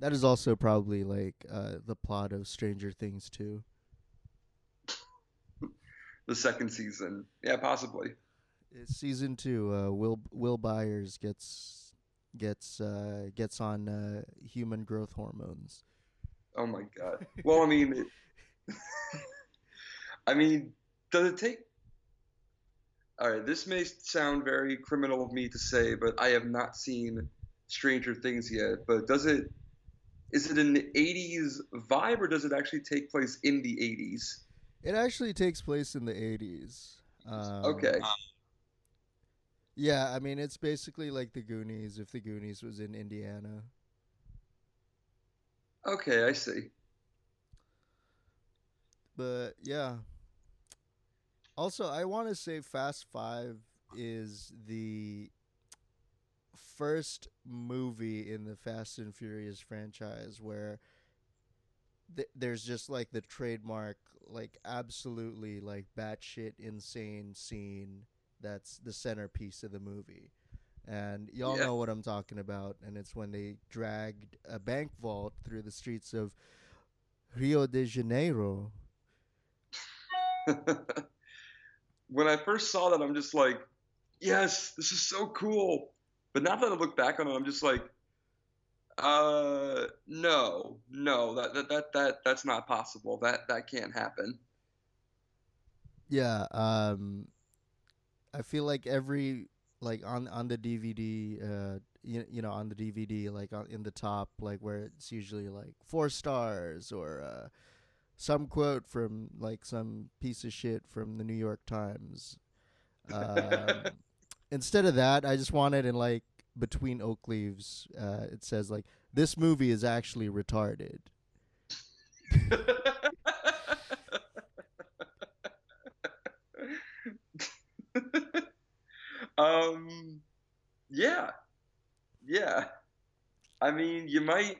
[0.00, 3.62] That is also probably like uh, the plot of Stranger Things too.
[6.26, 8.14] The second season, yeah, possibly.
[8.74, 9.72] It's season two.
[9.72, 11.92] Uh, Will Will Byers gets
[12.36, 15.84] gets uh, gets on uh, human growth hormones.
[16.56, 17.24] Oh my god.
[17.44, 17.92] Well, I mean,
[18.68, 18.74] it,
[20.26, 20.72] I mean,
[21.12, 21.58] does it take?
[23.20, 26.76] All right, this may sound very criminal of me to say, but I have not
[26.76, 27.28] seen
[27.68, 28.78] Stranger Things yet.
[28.88, 29.44] But does it?
[30.32, 34.40] Is it an '80s vibe, or does it actually take place in the '80s?
[34.82, 36.96] It actually takes place in the 80s.
[37.26, 38.00] Um, Okay.
[39.76, 43.62] Yeah, I mean, it's basically like the Goonies if the Goonies was in Indiana.
[45.86, 46.70] Okay, I see.
[49.16, 49.96] But yeah.
[51.56, 53.58] Also, I want to say Fast Five
[53.96, 55.30] is the
[56.76, 60.80] first movie in the Fast and Furious franchise where
[62.16, 68.02] th- there's just like the trademark, like absolutely like batshit insane scene
[68.44, 70.30] that's the centerpiece of the movie.
[70.86, 71.64] And y'all Yeah.
[71.64, 72.76] know what I'm talking about.
[72.86, 76.32] And it's when they dragged a bank vault through the streets of
[77.36, 78.72] Rio de Janeiro.
[82.08, 83.60] when I first saw that, I'm just like,
[84.20, 85.92] yes, this is so cool.
[86.32, 87.82] But now that I look back on it, I'm just like,
[88.98, 93.18] uh, no, no, that that that, that that's not possible.
[93.18, 94.38] That that can't happen.
[96.08, 97.28] Yeah, um
[98.34, 99.46] I feel like every
[99.80, 103.82] like on on the DVD uh you, you know on the DVD like on, in
[103.82, 107.48] the top like where it's usually like 4 stars or uh
[108.16, 112.38] some quote from like some piece of shit from the New York Times.
[113.12, 113.84] Um
[114.50, 116.22] instead of that, I just wanted in like
[116.58, 121.00] between oak leaves uh it says like this movie is actually retarded.
[129.38, 130.20] um,
[130.90, 131.30] yeah,
[132.26, 132.64] yeah.
[133.60, 134.58] I mean, you might.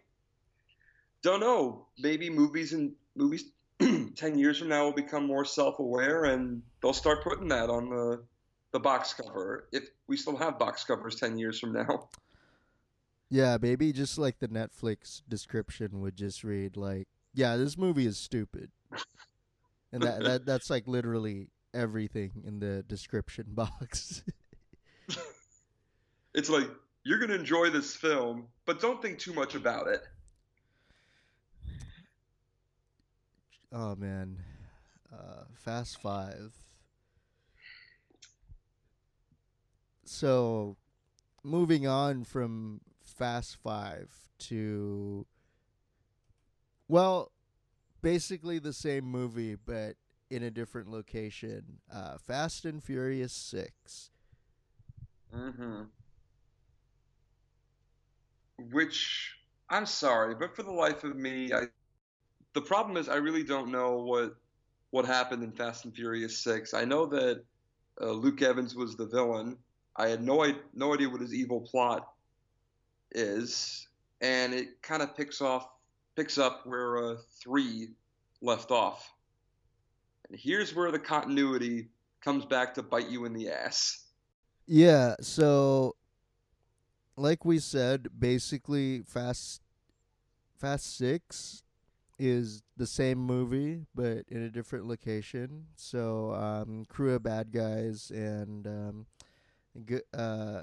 [1.23, 1.87] Don't know.
[1.99, 3.45] Maybe movies and movies
[4.17, 8.25] ten years from now will become more self-aware, and they'll start putting that on the
[8.73, 9.69] the box cover.
[9.73, 12.09] If we still have box covers ten years from now.
[13.31, 18.19] Yeah, maybe just like the Netflix description would just read like, "Yeah, this movie is
[18.19, 18.71] stupid,"
[19.93, 24.23] and that, that that's like literally everything in the description box.
[26.35, 26.69] It's like
[27.05, 30.03] you're gonna enjoy this film, but don't think too much about it.
[33.73, 34.39] Oh man,
[35.13, 36.53] uh, Fast Five.
[40.05, 40.77] So,
[41.43, 45.27] moving on from Fast Five to,
[46.89, 47.33] well,
[48.03, 49.97] basically the same movie, but
[50.31, 51.81] in a different location.
[51.93, 54.11] Uh, Fast and Furious Six.
[55.35, 55.83] Mm-hmm.
[58.75, 59.33] Which
[59.71, 61.67] I'm sorry, but for the life of me, I
[62.55, 64.35] the problem is I really don't know what
[64.91, 66.75] what happened in Fast and Furious Six.
[66.75, 67.45] I know that
[68.01, 69.57] uh, Luke Evans was the villain.
[69.97, 72.09] I had no no idea what his evil plot
[73.13, 73.87] is,
[74.21, 75.69] and it kind of picks off
[76.17, 77.91] picks up where uh, three
[78.41, 79.13] left off.
[80.29, 81.91] And here's where the continuity
[82.25, 84.07] comes back to bite you in the ass.
[84.67, 85.95] Yeah, so
[87.17, 89.61] like we said, basically Fast
[90.57, 91.63] Fast 6
[92.19, 95.67] is the same movie but in a different location.
[95.77, 99.07] So, um, crew of bad guys and um,
[100.17, 100.63] uh,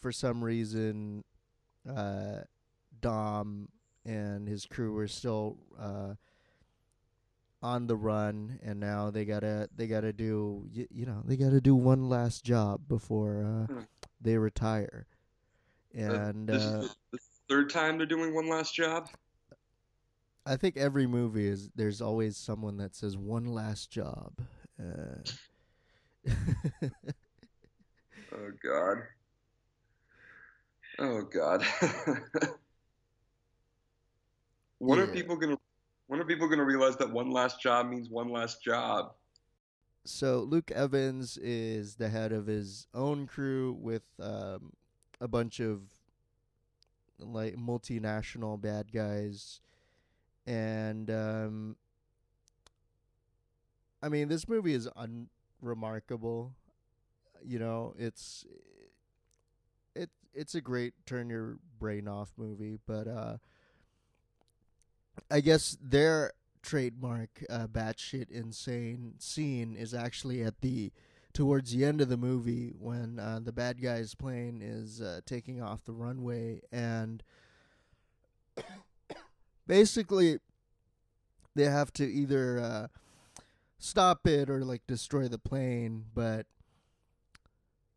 [0.00, 1.24] for some reason
[1.88, 2.40] uh,
[3.00, 3.68] Dom
[4.04, 6.14] and his crew were still uh,
[7.62, 11.60] on the run, and now they gotta they gotta do you, you know they gotta
[11.60, 13.80] do one last job before uh, hmm.
[14.20, 15.06] they retire.
[15.94, 19.08] And uh, this uh, is the third time they're doing one last job.
[20.46, 24.32] I think every movie is there's always someone that says one last job.
[24.80, 25.18] Uh,
[28.32, 28.98] oh God.
[30.98, 31.62] Oh God.
[34.78, 35.04] when yeah.
[35.04, 35.58] are people gonna
[36.06, 39.12] when are people to realize that one last job means one last job?
[40.06, 44.72] So Luke Evans is the head of his own crew with um,
[45.20, 45.82] a bunch of
[47.18, 49.60] like multinational bad guys,
[50.46, 51.76] and um,
[54.02, 56.54] I mean this movie is unremarkable.
[57.44, 58.44] You know, it's
[59.94, 63.36] it it's a great turn your brain off movie, but uh,
[65.30, 70.92] I guess their trademark uh, batshit insane scene is actually at the
[71.38, 75.62] towards the end of the movie when uh, the bad guy's plane is uh, taking
[75.62, 77.22] off the runway and
[79.68, 80.40] basically
[81.54, 82.88] they have to either uh,
[83.78, 86.44] stop it or like destroy the plane but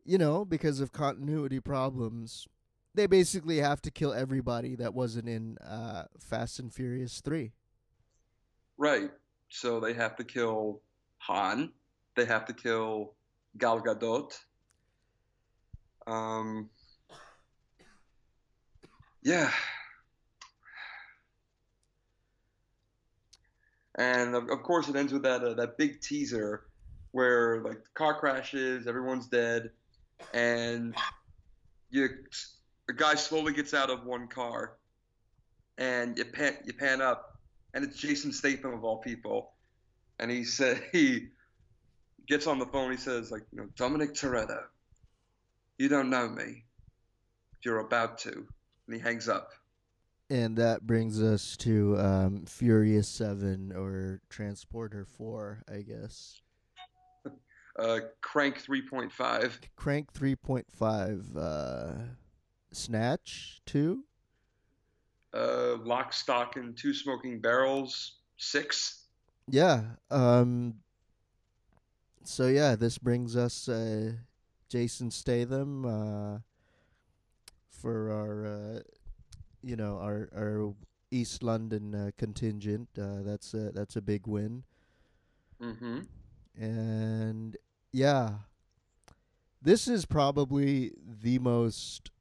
[0.06, 2.48] you know because of continuity problems
[2.94, 7.54] they basically have to kill everybody that wasn't in uh, Fast and Furious Three.
[8.78, 9.12] Right.
[9.48, 10.82] So they have to kill
[11.20, 11.72] Han.
[12.16, 13.14] They have to kill
[13.58, 14.38] Gal Gadot.
[16.08, 16.70] Um.
[19.24, 19.52] Yeah.
[23.96, 26.64] And of, of course, it ends with that uh, that big teaser
[27.12, 29.70] where like the car crashes, everyone's dead,
[30.34, 30.96] and
[31.90, 32.08] you
[32.88, 34.78] the guy slowly gets out of one car,
[35.78, 37.38] and you pan you pan up,
[37.74, 39.52] and it's Jason Statham of all people,
[40.20, 41.28] and he said he
[42.28, 42.92] gets on the phone.
[42.92, 44.64] He says like, you know, Dominic Toretto,
[45.78, 46.64] you don't know me.
[47.64, 49.52] You're about to, and he hangs up.
[50.30, 56.42] And that brings us to um, Furious Seven or Transporter Four, I guess.
[57.80, 59.54] Uh, Crank 3.5.
[59.78, 61.38] Crank 3.5.
[61.38, 62.04] Uh,
[62.74, 64.04] Snatch two.
[65.34, 69.06] Uh, Lock, Stock, and Two Smoking Barrels six.
[69.50, 69.84] Yeah.
[70.10, 70.76] Um.
[72.24, 74.14] So yeah, this brings us uh,
[74.70, 76.40] Jason Statham uh,
[77.70, 78.80] for our, uh,
[79.62, 80.74] you know, our our
[81.10, 82.90] East London uh, contingent.
[82.98, 84.64] Uh, that's a that's a big win.
[85.62, 86.00] Mm-hmm.
[86.58, 87.58] And
[87.92, 88.30] yeah,
[89.62, 92.12] this is probably the most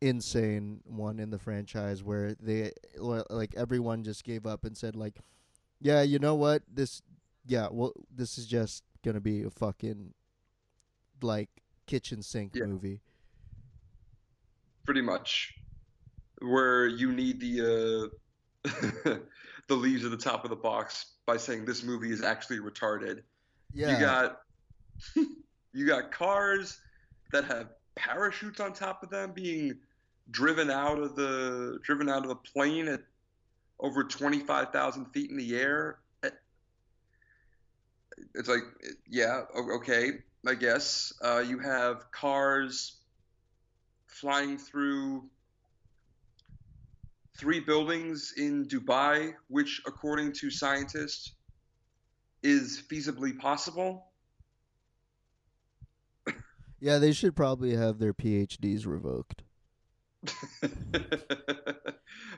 [0.00, 5.18] insane one in the franchise where they like everyone just gave up and said like
[5.80, 7.00] yeah you know what this
[7.46, 10.12] yeah well this is just gonna be a fucking
[11.22, 11.48] like
[11.86, 12.64] kitchen sink yeah.
[12.64, 13.00] movie
[14.84, 15.54] pretty much
[16.40, 18.10] where you need the
[18.64, 18.68] uh
[19.68, 23.22] the leaves at the top of the box by saying this movie is actually retarded
[23.72, 24.40] yeah you got
[25.72, 26.80] you got cars
[27.32, 29.76] that have parachutes on top of them being
[30.30, 33.00] driven out of the driven out of the plane at
[33.80, 35.98] over 25,000 feet in the air.
[38.34, 38.62] It's like,
[39.08, 40.10] yeah, okay,
[40.46, 41.12] I guess.
[41.22, 43.00] Uh, you have cars
[44.06, 45.24] flying through
[47.36, 51.32] three buildings in Dubai, which, according to scientists,
[52.42, 54.06] is feasibly possible.
[56.80, 59.42] Yeah, they should probably have their PhDs revoked.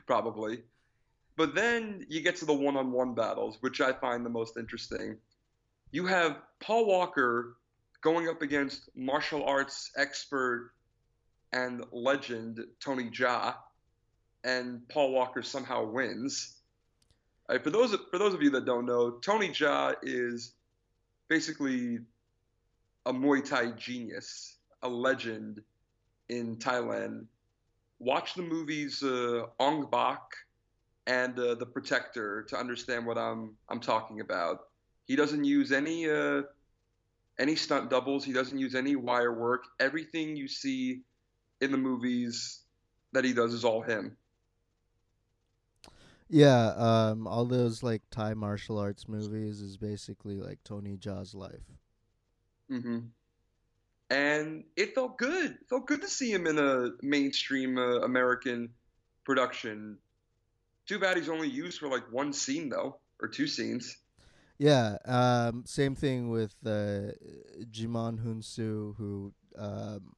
[0.05, 0.63] probably.
[1.35, 4.55] But then you get to the one on one battles, which I find the most
[4.55, 5.17] interesting.
[5.91, 7.57] You have Paul Walker
[8.01, 10.71] going up against martial arts expert
[11.53, 13.55] and legend Tony Jaa,
[14.43, 16.55] and Paul Walker somehow wins.
[17.49, 20.53] Right, for those for those of you that don't know, Tony Jaa is
[21.29, 21.99] basically
[23.05, 25.61] a Muay Thai genius, a legend
[26.27, 27.25] in Thailand.
[27.99, 30.21] Watch the movies uh, Ong Bak
[31.07, 34.59] and uh, The Protector to understand what I'm I'm talking about.
[35.07, 36.43] He doesn't use any uh,
[37.39, 38.25] any stunt doubles.
[38.25, 39.65] He doesn't use any wire work.
[39.79, 41.03] Everything you see
[41.61, 42.61] in the movies
[43.13, 44.17] that he does is all him.
[46.29, 51.63] Yeah, um, all those like Thai martial arts movies is basically like Tony Jaa's life.
[52.69, 53.11] hmm
[54.09, 55.51] And it felt good.
[55.51, 58.73] It felt good to see him in a mainstream uh, American
[59.25, 59.97] production.
[60.87, 63.97] Too bad he's only used for like one scene though, or two scenes.
[64.59, 67.13] Yeah, um, same thing with uh,
[67.71, 70.13] Djimon Hounsou, who um,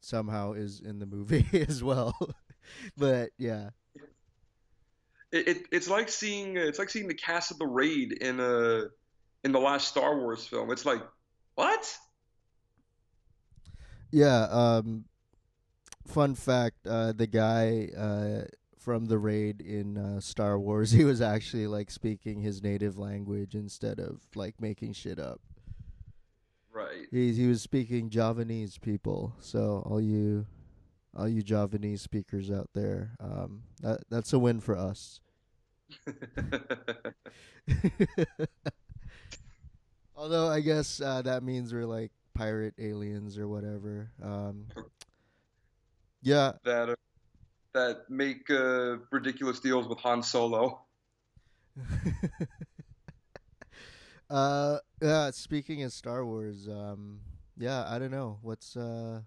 [0.00, 2.16] somehow is in the movie as well.
[2.96, 3.70] but yeah,
[5.32, 8.84] It, it it's like seeing it's like seeing the cast of the raid in a
[9.44, 10.70] in the last Star Wars film.
[10.70, 11.02] It's like
[11.56, 11.96] what?
[14.10, 14.46] yeah.
[14.50, 15.04] Um,
[16.06, 18.44] fun fact: uh, the guy uh,
[18.86, 23.56] from the raid in uh, Star Wars, he was actually like speaking his native language
[23.56, 25.40] instead of like making shit up.
[26.72, 27.08] Right.
[27.10, 29.34] He he was speaking Javanese people.
[29.40, 30.46] So all you
[31.16, 35.18] all you Javanese speakers out there, um, that that's a win for us.
[40.16, 44.12] Although I guess uh, that means we're like pirate aliens or whatever.
[44.22, 44.66] Um,
[46.22, 46.94] yeah, that uh,
[47.76, 50.80] that make uh, ridiculous deals with Han Solo.
[54.30, 55.30] uh, yeah.
[55.30, 57.20] Speaking of Star Wars, um,
[57.56, 59.20] yeah, I don't know what's uh,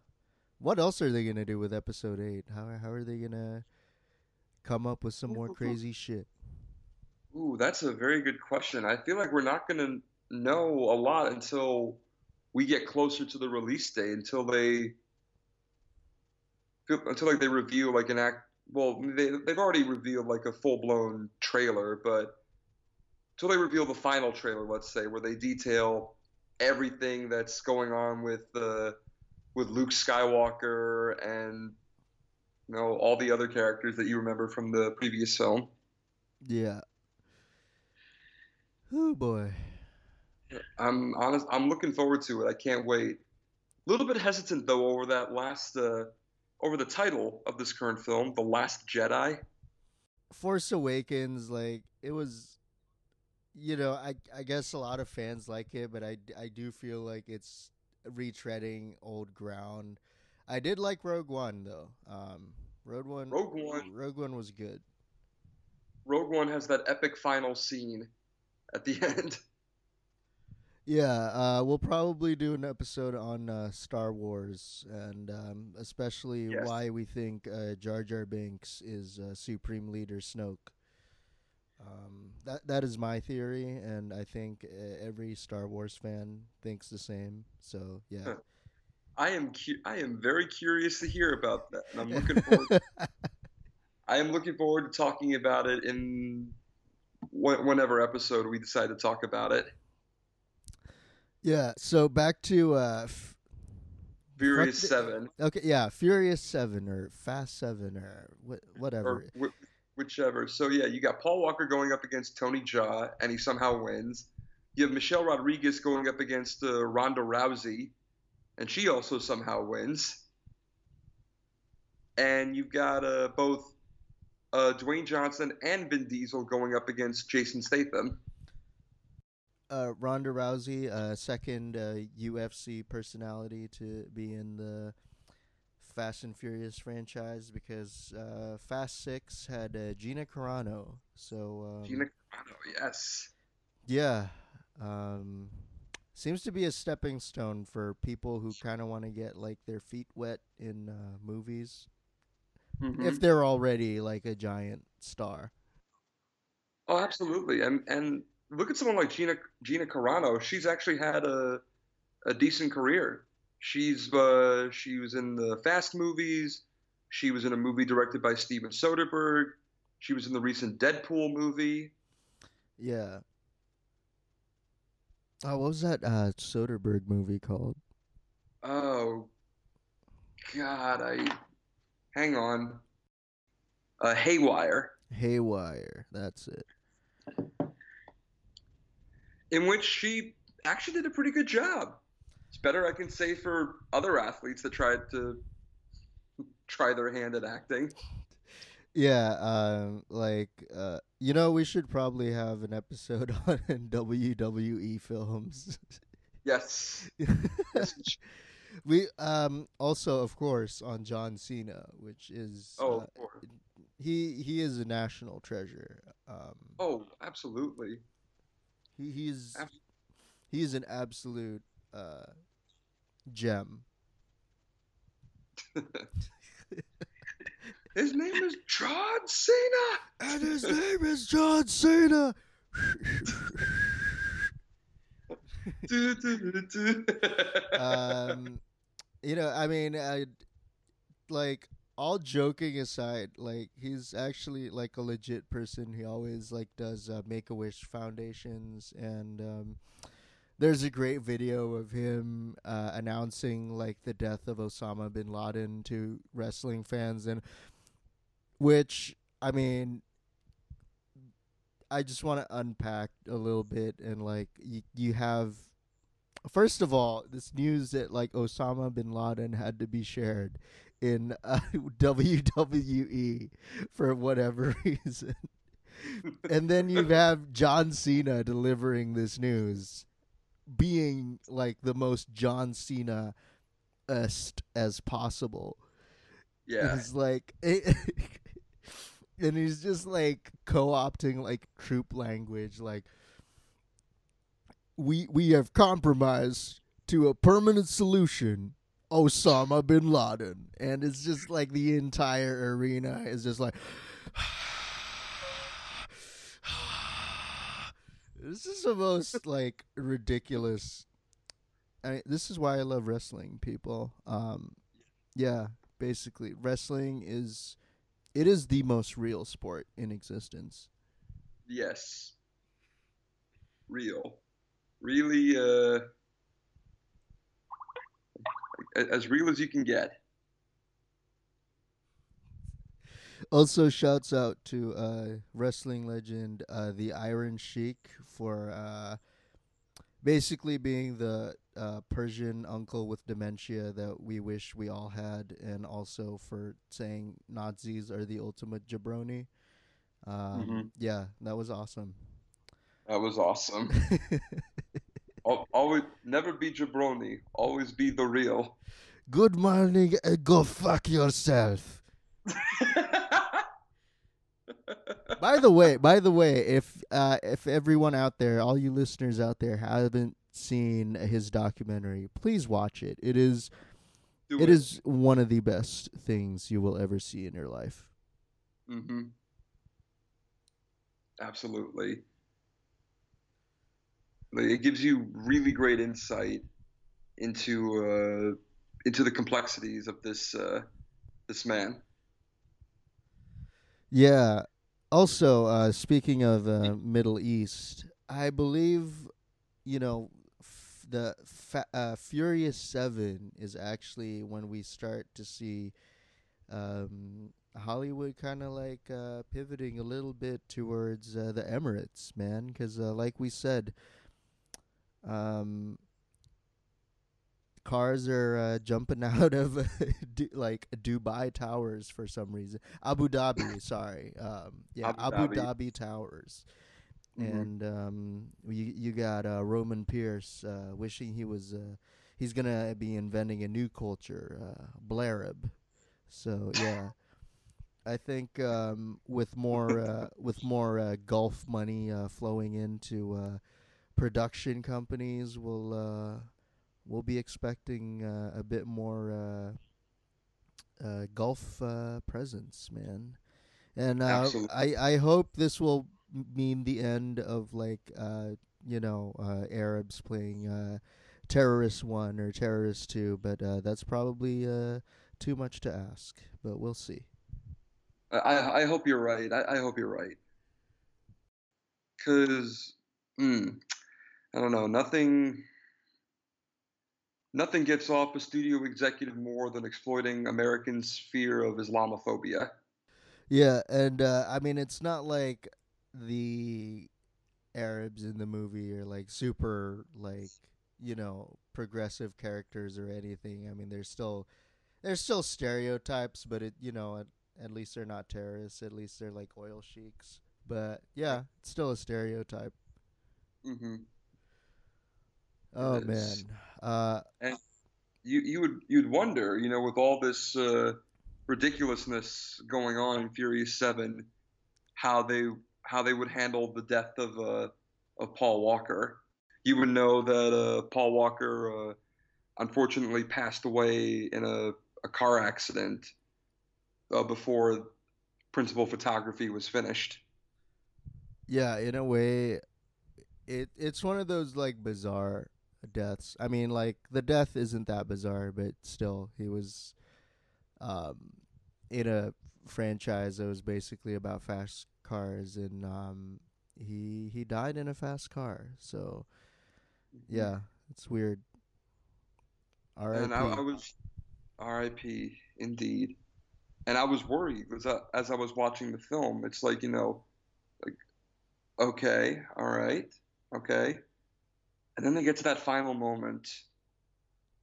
[0.59, 2.45] what else are they gonna do with Episode Eight?
[2.53, 3.63] How how are they gonna
[4.63, 6.27] come up with some more crazy shit?
[7.35, 8.85] Ooh, that's a very good question.
[8.85, 10.01] I feel like we're not going to
[10.35, 11.97] know a lot until
[12.53, 14.93] we get closer to the release date, until they
[16.89, 18.37] until like they reveal like an act.
[18.71, 22.35] Well, they they've already revealed like a full blown trailer, but
[23.33, 26.15] until they reveal the final trailer, let's say, where they detail
[26.59, 28.91] everything that's going on with uh,
[29.55, 31.73] with Luke Skywalker and
[32.67, 35.69] you know all the other characters that you remember from the previous film.
[36.47, 36.81] Yeah.
[38.93, 39.51] Oh boy.
[40.77, 41.45] I'm honest.
[41.51, 42.49] I'm looking forward to it.
[42.49, 43.17] I can't wait.
[43.87, 46.05] A little bit hesitant though over that last, uh,
[46.61, 49.39] over the title of this current film, The Last Jedi.
[50.33, 52.59] Force Awakens, like it was,
[53.55, 56.71] you know, I I guess a lot of fans like it, but I I do
[56.71, 57.71] feel like it's
[58.07, 59.99] retreading old ground.
[60.47, 61.89] I did like Rogue One though.
[62.07, 62.53] Um,
[62.85, 64.81] Rogue One, Rogue One, Rogue One was good.
[66.05, 68.07] Rogue One has that epic final scene
[68.73, 69.39] at the end.
[70.89, 71.27] Yeah,
[71.59, 76.65] uh, we'll probably do an episode on uh, Star Wars and um, especially Yes.
[76.65, 80.57] why we think uh, Jar Jar Binks is uh, Supreme Leader Snoke.
[81.79, 86.89] Um, that that is my theory, and I think uh, every Star Wars fan thinks
[86.89, 87.45] the same.
[87.61, 88.33] So yeah,
[89.15, 92.67] I am cu- I am very curious to hear about that, and I'm looking forward.
[94.07, 96.49] I am looking forward to talking about it in
[97.29, 99.67] wh- whenever episode we decide to talk about it.
[101.41, 101.73] Yeah.
[101.77, 103.35] So back to uh, f-
[104.37, 109.25] Furious Seven, okay, yeah, Furious Seven or Fast Seven or wh- whatever.
[109.35, 110.47] or wh- whichever.
[110.47, 114.27] So yeah, you got Paul Walker going up against Tony Jaa, and he somehow wins.
[114.75, 117.89] You have Michelle Rodriguez going up against uh, Ronda Rousey,
[118.57, 120.23] and she also somehow wins.
[122.17, 123.73] And you've got uh, both
[124.53, 128.19] uh, Dwayne Johnson and Vin Diesel going up against Jason Statham.
[129.69, 134.93] Uh, Ronda Rousey, uh, second uh, UFC personality to be in the
[135.95, 140.97] Fast and Furious franchise because uh, Fast Six had uh, Gina Carano.
[141.15, 143.29] So um, Gina Carano, yes.
[143.85, 144.27] yeah,
[144.81, 145.49] um,
[146.13, 149.59] seems to be a stepping stone for people who kind of want to get like
[149.65, 151.87] their feet wet in uh, movies
[152.81, 153.05] Mhm.
[153.05, 155.51] if they're already like a giant star.
[156.87, 157.61] Oh, absolutely.
[157.61, 160.41] And and look at someone like Gina Gina Carano.
[160.41, 161.59] She's actually had a
[162.25, 163.23] a decent career.
[163.59, 166.63] She's uh, she was in the Fast movies.
[167.09, 169.51] She was in a movie directed by Steven Soderbergh.
[169.99, 171.91] She was in the recent Deadpool movie.
[172.77, 173.19] Yeah.
[175.43, 177.75] Oh, what was that uh, Soderbergh movie called?
[178.63, 179.27] Oh
[180.55, 181.27] God, I
[182.11, 182.79] hang on.
[184.01, 186.05] Uh, Haywire, Haywire.
[186.11, 186.65] That's it.
[189.51, 190.35] In which she
[190.65, 191.93] actually did a pretty good job.
[192.49, 195.37] It's better, I can say, for other athletes that tried to
[196.67, 197.91] try their hand at acting.
[198.95, 205.77] Yeah, um, like uh, you know, we should probably have an episode on WWE films.
[206.43, 207.09] Yes.
[208.85, 213.25] we um also, of course, on John Cena, which is Oh, uh,
[214.01, 216.01] he he is a national treasure.
[216.27, 217.99] Um, oh, absolutely.
[218.99, 219.55] He he's
[220.51, 222.25] he's an absolute uh
[223.33, 223.81] gem.
[227.95, 229.99] His name is John Cena.
[230.21, 232.33] And his name is John Cena.
[237.79, 238.59] Um,
[239.21, 240.25] you know, I mean, I,
[241.29, 241.67] like
[241.99, 245.91] all joking aside, like he's actually like a legit person.
[245.91, 249.75] He always like does uh, Make a Wish foundations, and um,
[250.57, 255.83] there's a great video of him uh, announcing like the death of Osama bin Laden
[255.83, 257.41] to wrestling fans, and
[258.57, 260.01] which I mean.
[261.91, 265.55] I just want to unpack a little bit and like you, you have
[266.47, 270.59] First of all, this news that like Osama bin Laden had to be shared
[271.01, 273.49] in uh, WWE
[273.93, 275.35] for whatever reason.
[276.49, 280.05] and then you have John Cena delivering this news
[280.77, 283.33] being like the most John Cena
[284.07, 285.77] est as possible.
[286.65, 286.95] yeah.
[286.95, 293.05] It's like and he's just like co-opting like troop language like
[294.97, 298.73] we we have compromised to a permanent solution
[299.11, 303.73] Osama bin Laden and it's just like the entire arena is just like
[308.39, 311.05] this is the most like ridiculous
[312.03, 314.75] I mean, this is why I love wrestling people um
[315.35, 317.77] yeah basically wrestling is
[318.35, 320.87] it is the most real sport in existence
[321.69, 322.33] Yes.
[323.87, 324.39] Real.
[325.01, 325.99] Really, uh,
[328.95, 330.13] as real as you can get.
[333.51, 339.15] Also, shouts out to uh, wrestling legend uh, the Iron Sheik for uh,
[340.23, 345.85] basically being the uh, Persian uncle with dementia that we wish we all had, and
[345.85, 349.47] also for saying Nazis are the ultimate jabroni.
[350.27, 350.91] Um, Mhm.
[350.97, 352.13] Yeah, that was awesome.
[353.07, 353.89] That was awesome.
[355.49, 357.39] Al- Always, never be jabroni.
[357.53, 358.77] Always be the real.
[359.29, 362.03] Good morning, and go fuck yourself.
[365.41, 369.39] by the way, by the way, if uh, if everyone out there, all you listeners
[369.39, 373.19] out there, haven't seen his documentary, please watch it.
[373.21, 373.69] It is
[374.49, 378.05] Do it is one of the best things you will ever see in your life.
[378.89, 379.21] Mm-hmm.
[381.41, 382.23] Absolutely.
[384.51, 386.61] Like, It gives you really great insight
[387.37, 388.55] into uh,
[389.05, 390.81] into the complexities of this uh,
[391.47, 392.01] this man.
[394.11, 394.63] Yeah.
[395.11, 399.27] Also, uh, speaking of uh, Middle East, I believe,
[399.83, 400.29] you know,
[400.61, 405.93] f- the fa- uh, Furious Seven is actually when we start to see
[406.71, 412.67] um, Hollywood kind of like uh, pivoting a little bit towards uh, the Emirates, man.
[412.67, 413.93] Because, uh, like we said,
[415.29, 415.97] um,
[417.83, 419.87] cars are uh, jumping out of
[420.35, 422.79] Du- like Dubai towers for some reason.
[423.03, 424.33] Abu Dhabi, sorry.
[424.39, 425.49] Um, yeah, Abu Abu Dhabi.
[425.49, 426.65] Dhabi towers.
[427.37, 427.67] Mhm.
[427.67, 431.95] And um, you you got uh, Roman Pierce uh, wishing he was uh,
[432.37, 435.69] he's gonna be inventing a new culture, uh, Blarib.
[436.29, 437.09] So yeah,
[438.05, 443.57] I think um, with more uh, with more uh, Gulf money uh, flowing into uh,
[444.19, 446.39] production companies will uh,
[447.07, 449.31] will be expecting uh, a bit more
[451.01, 453.37] uh, uh, Gulf uh, presence, man.
[453.95, 456.07] And uh, I I hope this will
[456.53, 458.51] mean the end of like uh,
[458.85, 460.99] you know uh, Arabs playing uh,
[461.47, 464.99] terrorist one or terrorist two, but uh, that's probably uh,
[465.39, 466.37] too much to ask.
[466.63, 467.23] But we'll see.
[468.31, 469.51] I I hope you're right.
[469.51, 470.37] I, I hope you're right.
[472.23, 472.95] Cause,
[473.39, 473.79] mm,
[474.53, 474.87] I don't know.
[474.87, 475.63] Nothing.
[477.53, 482.71] Nothing gets off a studio executive more than exploiting Americans' fear of Islamophobia.
[483.49, 485.67] Yeah, and uh, I mean it's not like
[486.13, 487.09] the
[487.75, 490.51] Arabs in the movie are like super like
[490.99, 493.67] you know progressive characters or anything.
[493.69, 494.47] I mean there's still
[495.01, 497.27] there's still stereotypes, but it you know at,
[497.63, 498.83] at least they're not terrorists.
[498.83, 500.39] At least they're like oil sheiks.
[500.67, 502.73] But yeah, it's still a stereotype.
[503.63, 503.95] hmm
[505.75, 506.37] Oh man,
[506.81, 507.21] uh,
[508.23, 510.93] You you would you'd wonder, you know, with all this uh,
[511.47, 514.25] ridiculousness going on in Furious Seven,
[514.95, 515.45] how they
[515.83, 517.69] how they would handle the death of uh,
[518.19, 519.21] of Paul Walker.
[519.63, 521.93] You would know that uh, Paul Walker uh,
[522.59, 524.71] unfortunately passed away in a,
[525.03, 526.07] a car accident
[527.13, 527.87] uh, before
[528.51, 530.19] principal photography was finished.
[531.47, 532.59] yeah, in a way,
[533.47, 535.47] it it's one of those like bizarre
[535.87, 536.35] deaths.
[536.39, 539.93] I mean, like the death isn't that bizarre, but still, he was
[540.81, 541.15] um,
[541.89, 542.33] in a
[542.67, 546.39] franchise that was basically about fast cars, and um,
[546.79, 548.67] he he died in a fast car.
[548.77, 549.25] So
[550.27, 550.59] yeah,
[550.89, 551.41] it's weird.
[552.97, 553.21] All right.
[553.21, 553.93] And I, I was
[554.57, 555.37] R.I.P.
[555.57, 556.15] Indeed.
[556.87, 559.89] And I was worried because I, as I was watching the film, it's like you
[559.89, 560.23] know,
[560.85, 560.95] like
[561.79, 563.13] okay, all right,
[563.55, 563.99] okay,
[564.99, 566.49] and then they get to that final moment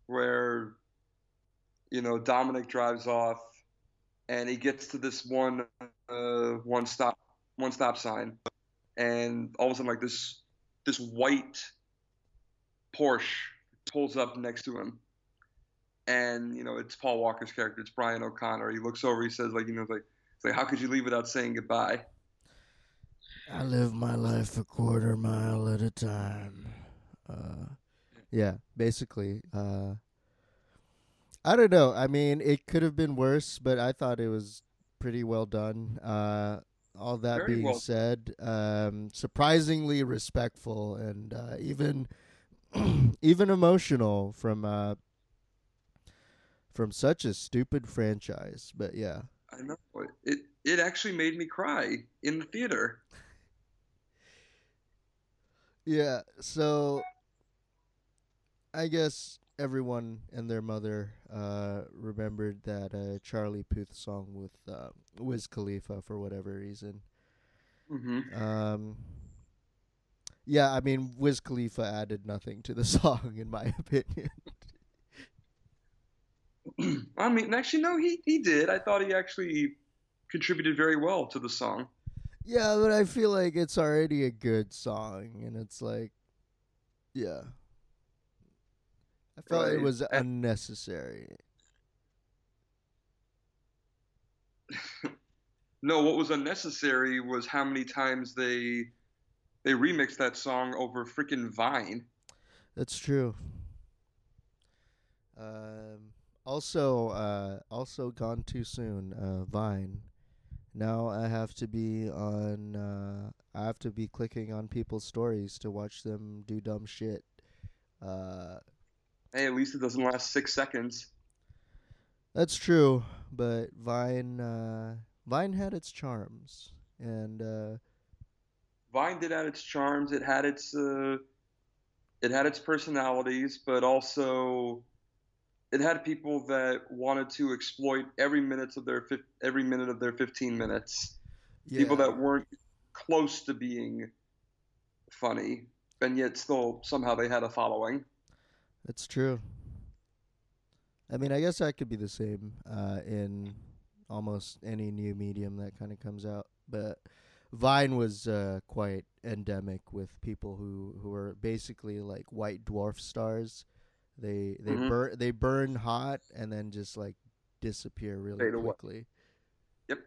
[0.07, 0.73] where
[1.91, 3.43] you know Dominic drives off
[4.31, 5.67] and he gets to this one
[6.09, 7.19] uh, one stop
[7.57, 8.39] one stop sign,
[8.97, 10.41] and all of a sudden like this
[10.87, 11.63] this white
[12.97, 13.35] Porsche
[13.93, 14.99] pulls up next to him
[16.07, 17.83] and you know it's Paul Walker's character.
[17.83, 18.71] It's Brian O'Connor.
[18.71, 19.23] He looks over.
[19.23, 20.05] He says like you know like
[20.43, 22.01] like how could you leave without saying goodbye?
[23.53, 26.76] I live my life a quarter mile at a time.
[27.29, 27.75] Uh,
[28.31, 29.41] yeah, basically.
[29.53, 29.95] Uh,
[31.45, 31.93] I don't know.
[31.95, 34.63] I mean, it could have been worse, but I thought it was
[34.99, 35.99] pretty well done.
[36.03, 36.61] Uh,
[36.99, 37.75] all that Very being well.
[37.75, 42.09] said, um, surprisingly respectful and uh, even
[43.23, 44.95] even emotional from uh,
[46.75, 48.73] from such a stupid franchise.
[48.77, 49.23] But yeah,
[49.53, 49.77] I know
[50.25, 50.41] it.
[50.65, 53.03] It actually made me cry in the theater.
[55.85, 56.21] yeah.
[56.41, 57.03] So
[58.77, 64.91] I guess everyone and their mother uh, remembered that uh, Charlie Puth song with uh,
[65.19, 67.01] Wiz Khalifa for whatever reason.
[67.89, 68.97] hmm Um,
[70.45, 74.31] yeah, I mean, Wiz Khalifa added nothing to the song, in my opinion.
[77.19, 78.69] I mean, actually, no, he he did.
[78.71, 79.77] I thought he actually
[80.31, 81.89] contributed very well to the song.
[82.45, 86.13] yeah, but I feel like it's already a good song, and it's like,
[87.15, 87.43] yeah.
[89.39, 91.37] I felt it was unnecessary.
[95.83, 98.87] No, what was unnecessary was how many times they
[99.63, 102.05] they remixed that song over freaking Vine.
[102.75, 103.37] That's true.
[105.39, 106.13] Um,
[106.45, 109.13] also, uh, also gone too soon.
[109.13, 110.01] Uh, Vine.
[110.75, 112.75] Now I have to be on.
[112.75, 117.25] Uh, I have to be clicking on people's stories to watch them do dumb shit.
[118.05, 118.57] Uh,
[119.37, 121.09] Hey, at least it doesn't last six seconds.
[122.35, 124.41] that's true, but Vine.
[124.41, 124.95] Uh,
[125.27, 127.77] Vine had its charms, and uh,
[128.95, 130.13] Vine did have its charms.
[130.13, 131.19] It had its uh,
[132.23, 134.83] it had its personalities, but also
[135.71, 140.01] it had people that wanted to exploit every minute of their fif- every minute of
[140.01, 141.19] their 15 minutes.
[141.69, 142.49] yeah, People that weren't
[142.95, 144.11] close to being
[145.11, 145.67] funny,
[146.01, 148.03] and yet still somehow they had a following.
[148.87, 149.41] That's true.
[151.13, 153.55] I mean, I guess that could be the same uh, in
[154.09, 156.47] almost any new medium that kind of comes out.
[156.69, 156.99] But
[157.53, 163.65] Vine was uh, quite endemic with people who, who were basically like white dwarf stars.
[164.19, 164.89] They they Mhm.
[164.89, 167.15] burn they burn hot and then just like
[167.61, 169.07] disappear really quickly.
[169.89, 169.99] Yep.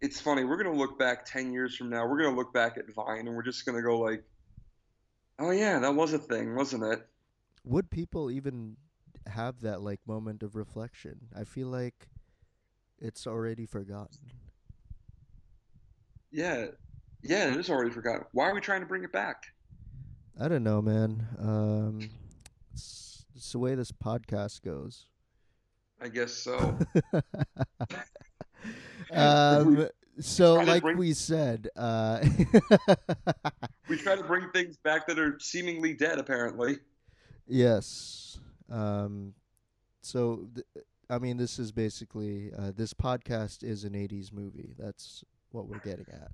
[0.00, 0.44] It's funny.
[0.44, 2.06] We're gonna look back 10 years from now.
[2.06, 4.24] We're gonna look back at Vine, and we're just gonna go like,
[5.38, 7.06] Oh yeah, that was a thing, wasn't it?
[7.64, 8.76] Would people even
[9.26, 11.28] have that like moment of reflection?
[11.36, 12.08] I feel like
[12.98, 14.32] it's already forgotten.
[16.30, 16.66] Yeah,
[17.22, 18.24] yeah, it is already forgotten.
[18.32, 19.44] Why are we trying to bring it back?
[20.40, 21.26] I don't know, man.
[21.38, 22.10] Um,
[22.72, 25.06] it's, it's the way this podcast goes.
[26.00, 26.76] I guess so.
[29.12, 29.88] um,
[30.20, 32.20] so, like bring we said, uh,
[33.88, 36.78] we try to bring things back that are seemingly dead, apparently.
[37.46, 38.38] Yes.
[38.70, 39.34] Um,
[40.02, 40.66] so, th-
[41.10, 44.74] I mean, this is basically uh, this podcast is an '80s movie.
[44.78, 46.30] That's what we're getting at.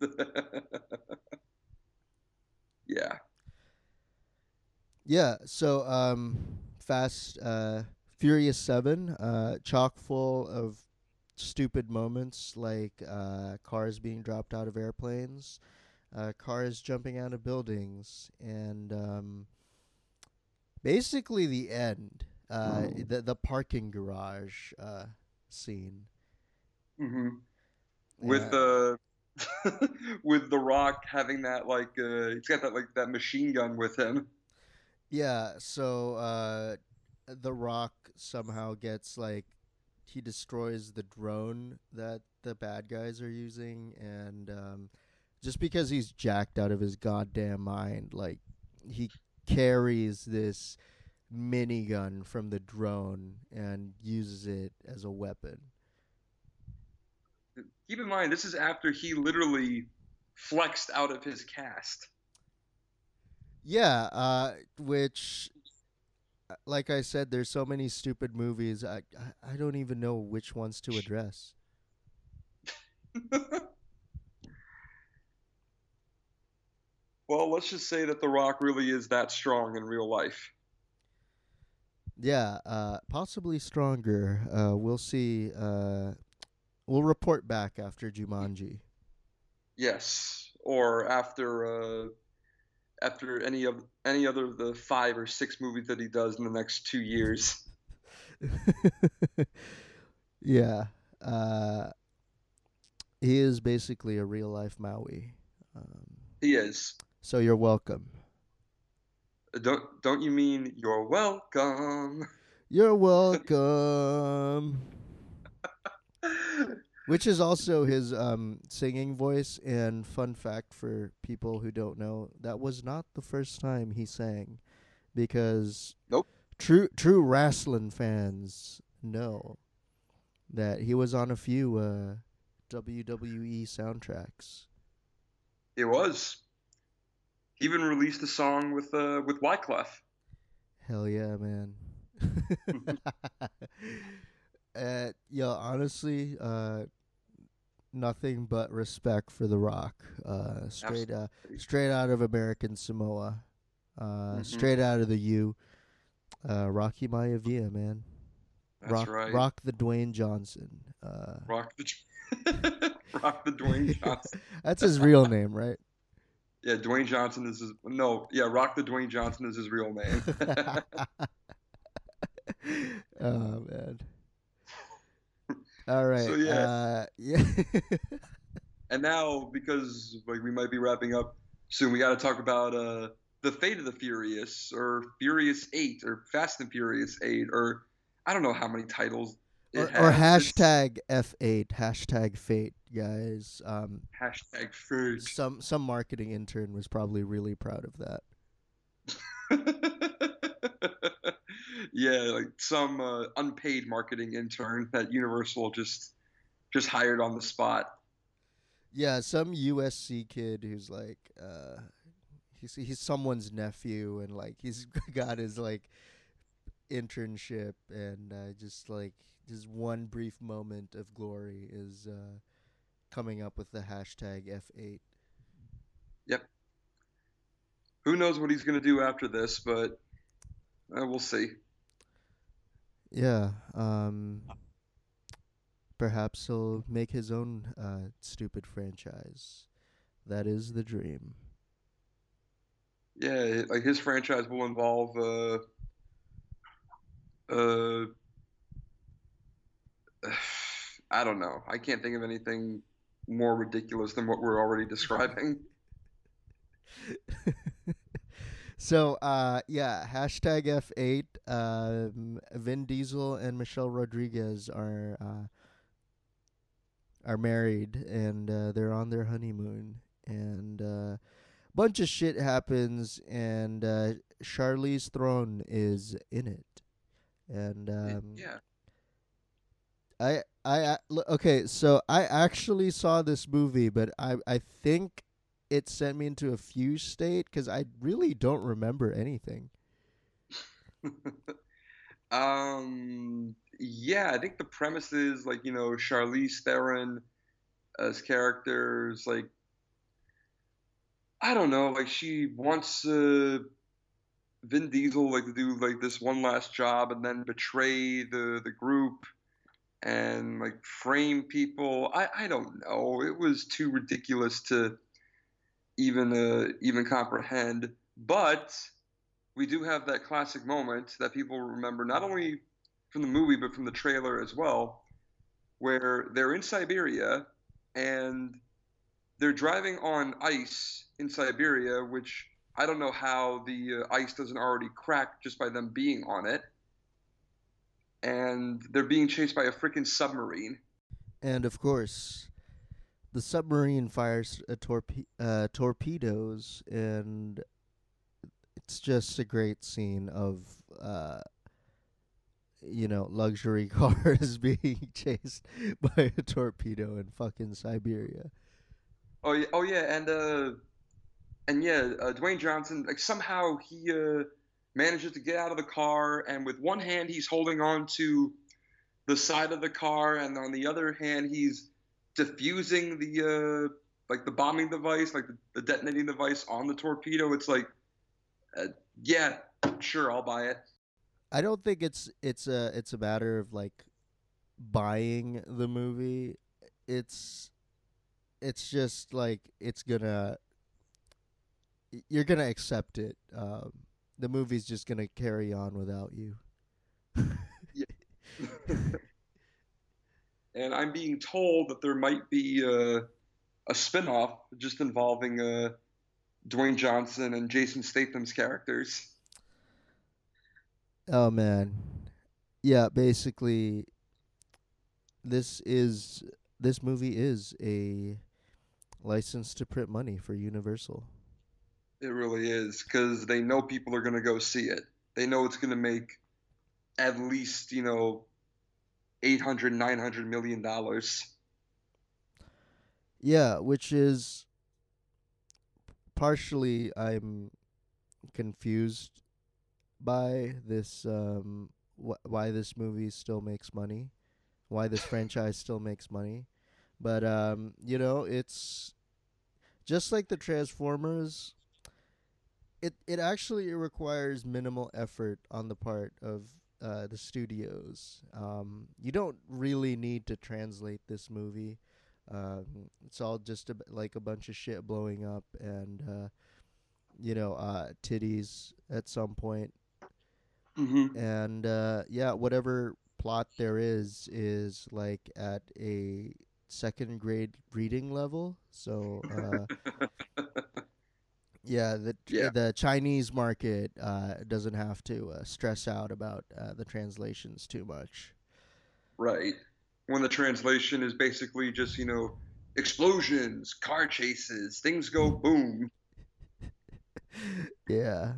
[2.86, 3.18] Yeah.
[5.04, 5.36] Yeah.
[5.44, 7.82] So, um, Fast, uh,
[8.18, 10.78] Furious Seven, uh, chock full of
[11.36, 15.60] stupid moments like uh, cars being dropped out of airplanes,
[16.16, 19.46] uh, cars jumping out of buildings, and um,
[20.86, 25.06] basically the end, uh, the the parking garage uh,
[25.48, 26.04] scene.
[26.98, 27.28] hmm
[28.20, 28.96] With Yeah, uh
[30.22, 33.98] with The Rock having that like uh he's got that like that machine gun with
[33.98, 34.28] him.
[35.10, 35.52] yeah.
[35.58, 36.76] So uh,
[37.26, 39.46] the Rock somehow gets like
[40.04, 44.88] he destroys the drone that the bad guys are using, and um,
[45.42, 48.38] just because he's jacked out of his goddamn mind, like
[48.88, 49.10] he
[49.46, 50.76] carries this
[51.34, 55.58] minigun from the drone and uses it as a weapon.
[57.88, 59.86] Keep in mind, this is after he literally
[60.34, 62.08] flexed out of his cast.
[63.64, 65.50] Yeah, uh, which,
[66.66, 68.84] like I said, there's so many stupid movies.
[68.84, 69.02] I
[69.42, 71.54] I don't even know which ones to address.
[77.28, 80.52] Well, let's just say that The Rock really is that strong in real life.
[82.18, 84.46] Yeah, uh, possibly stronger.
[84.52, 85.50] Uh, we'll see.
[85.58, 86.12] Uh,
[86.86, 88.78] we'll report back after Jumanji.
[89.76, 90.52] Yes.
[90.60, 92.08] Or after uh
[93.02, 96.44] after any of any other of the five or six movies that he does in
[96.44, 97.62] the next two years.
[100.42, 100.84] yeah,
[101.22, 101.90] uh,
[103.20, 105.34] he is basically a real life Maui.
[105.76, 106.06] Um,
[106.40, 106.94] He is.
[107.26, 108.06] So you're welcome.
[109.60, 112.28] Don't don't you mean you're welcome?
[112.68, 114.80] You're welcome.
[117.06, 119.58] Which is also his um, singing voice.
[119.64, 124.06] And fun fact for people who don't know, that was not the first time he
[124.06, 124.58] sang,
[125.12, 126.28] because Nope.
[126.60, 129.58] true true wrestling fans know
[130.52, 132.14] that he was on a few uh,
[132.70, 134.66] WWE soundtracks.
[135.74, 136.36] It was.
[137.56, 139.86] He even released a song with uh with Wyclef.
[140.86, 141.74] Hell yeah, man.
[144.76, 146.84] uh, yeah, honestly, uh,
[147.92, 149.94] nothing but respect for The Rock.
[150.24, 151.26] Uh, straight, uh,
[151.56, 153.42] straight out of American Samoa.
[153.98, 154.04] Uh,
[154.38, 154.44] Mhm.
[154.44, 155.56] straight out of the U.
[156.48, 158.04] Uh, Rocky Maivia, man.
[158.80, 159.32] That's rock, right.
[159.32, 160.68] rock the Dwayne Johnson.
[161.02, 161.84] Uh, Rock the
[163.22, 164.40] Rock the Dwayne Johnson.
[164.62, 165.78] that's his real name, right?
[166.62, 170.22] Yeah, Dwayne Johnson is his no, yeah, Rock the Dwayne Johnson is his real name.
[173.20, 174.00] oh man.
[175.88, 176.24] All right.
[176.24, 176.52] So, yeah.
[176.52, 177.42] Uh, yeah.
[178.90, 181.36] and now because like we might be wrapping up
[181.68, 183.08] soon, we got to talk about uh
[183.42, 187.82] the Fate of the Furious or Furious 8 or Fast and Furious 8 or
[188.26, 189.36] I don't know how many titles
[189.72, 193.62] it or, or hashtag F8, hashtag fate, guys.
[193.64, 195.22] Um, hashtag Fate.
[195.22, 198.22] some some marketing intern was probably really proud of that.
[201.92, 206.14] yeah, like some uh, unpaid marketing intern that Universal just
[206.72, 207.90] just hired on the spot.
[208.92, 211.80] Yeah, some USC kid who's like, uh,
[212.60, 215.82] he's he's someone's nephew, and like he's got his like
[216.90, 219.12] internship, and uh, just like
[219.48, 222.38] just one brief moment of glory is uh,
[223.16, 225.00] coming up with the hashtag F8.
[226.26, 226.42] Yep.
[228.04, 229.98] Who knows what he's going to do after this, but
[230.94, 231.46] uh, we'll see.
[233.10, 233.52] Yeah.
[233.74, 234.42] Um.
[235.98, 239.64] Perhaps he'll make his own uh, stupid franchise.
[240.26, 241.36] That is the dream.
[243.18, 245.58] Yeah, like his franchise will involve uh
[247.48, 248.04] uh
[251.10, 251.62] I don't know.
[251.66, 252.82] I can't think of anything
[253.28, 255.60] more ridiculous than what we're already describing.
[258.76, 261.24] so uh, yeah, hashtag F8.
[261.48, 265.46] Um, Vin Diesel and Michelle Rodriguez are uh,
[267.24, 269.96] are married and uh, they're on their honeymoon,
[270.26, 271.16] and uh,
[271.74, 276.82] bunch of shit happens, and uh, Charlize Theron is in it,
[277.48, 278.58] and um, yeah.
[280.20, 280.96] I I
[281.28, 285.24] okay, so I actually saw this movie, but I I think
[285.70, 289.70] it sent me into a fuse state because I really don't remember anything.
[292.30, 293.54] um.
[293.78, 297.20] Yeah, I think the premise is like you know Charlize Theron
[297.98, 299.46] as characters like
[301.40, 303.58] I don't know, like she wants uh,
[304.64, 308.70] Vin Diesel like to do like this one last job and then betray the the
[308.70, 309.26] group
[310.02, 312.10] and like frame people.
[312.14, 313.22] I I don't know.
[313.22, 314.98] It was too ridiculous to
[315.96, 317.90] even uh, even comprehend.
[318.16, 318.74] But
[319.56, 322.60] we do have that classic moment that people remember not only
[323.10, 325.02] from the movie but from the trailer as well,
[325.78, 327.46] where they're in Siberia
[327.94, 328.58] and
[329.38, 334.56] they're driving on ice in Siberia, which I don't know how the uh, ice doesn't
[334.56, 336.62] already crack just by them being on it.
[338.26, 340.78] And they're being chased by a freaking submarine.
[341.40, 342.48] And of course,
[343.32, 347.62] the submarine fires torpe- uh, torpedoes, and
[348.74, 350.58] it's just a great scene of,
[351.00, 351.42] uh,
[352.82, 355.64] you know, luxury cars being chased
[356.00, 358.50] by a torpedo in fucking Siberia.
[359.44, 360.70] Oh yeah, oh yeah, and uh,
[361.68, 364.42] and yeah, uh, Dwayne Johnson, like somehow he uh,
[364.96, 368.52] manages to get out of the car, and with one hand he's holding on to
[369.26, 371.90] the side of the car, and on the other hand he's
[372.34, 373.94] diffusing the uh,
[374.28, 375.44] like the bombing device, like
[375.74, 377.52] the, detonating device on the torpedo.
[377.52, 377.86] It's like,
[378.76, 378.88] uh,
[379.22, 379.58] yeah,
[380.00, 380.78] sure, I'll buy it.
[381.52, 384.04] I don't think it's it's a it's a matter of like
[384.78, 386.56] buying the movie.
[387.06, 387.70] It's
[388.60, 390.58] it's just like it's gonna
[392.28, 393.36] you're gonna accept it.
[393.56, 393.92] Um,
[394.38, 396.54] the movie's just gonna carry on without you.
[400.74, 403.22] and I'm being told that there might be a,
[403.88, 405.90] a spin-off just involving uh,
[406.68, 409.28] Dwayne Johnson and Jason Statham's characters.
[411.30, 411.94] Oh man,
[412.82, 413.08] yeah.
[413.12, 414.04] Basically,
[415.44, 416.44] this is
[416.78, 418.38] this movie is a
[419.24, 421.24] license to print money for Universal.
[422.20, 425.02] It really is because they know people are going to go see it.
[425.34, 426.38] They know it's going to make
[427.18, 428.46] at least you know
[429.42, 431.44] 800 900 million dollars
[433.40, 434.66] yeah which is
[436.34, 437.70] partially i'm
[438.54, 439.42] confused
[440.20, 444.30] by this um wh- why this movie still makes money
[444.88, 446.66] why this franchise still makes money
[447.20, 449.14] but um you know it's
[450.04, 451.74] just like the transformers
[453.02, 456.62] it it actually requires minimal effort on the part of
[457.02, 458.40] uh, the studios.
[458.54, 461.98] Um, you don't really need to translate this movie.
[462.50, 462.86] Um,
[463.24, 466.48] it's all just a, like a bunch of shit blowing up and uh,
[467.38, 469.92] you know uh, titties at some point.
[470.98, 471.36] Mm-hmm.
[471.36, 476.54] And uh, yeah, whatever plot there is is like at a
[476.88, 478.76] second grade reading level.
[478.90, 480.72] So uh,
[481.86, 482.70] Yeah, the yeah.
[482.70, 488.04] the Chinese market uh, doesn't have to uh, stress out about uh, the translations too
[488.04, 488.52] much.
[489.38, 489.74] Right.
[490.26, 492.56] When the translation is basically just you know
[492.96, 496.10] explosions, car chases, things go boom.
[498.08, 498.54] yeah.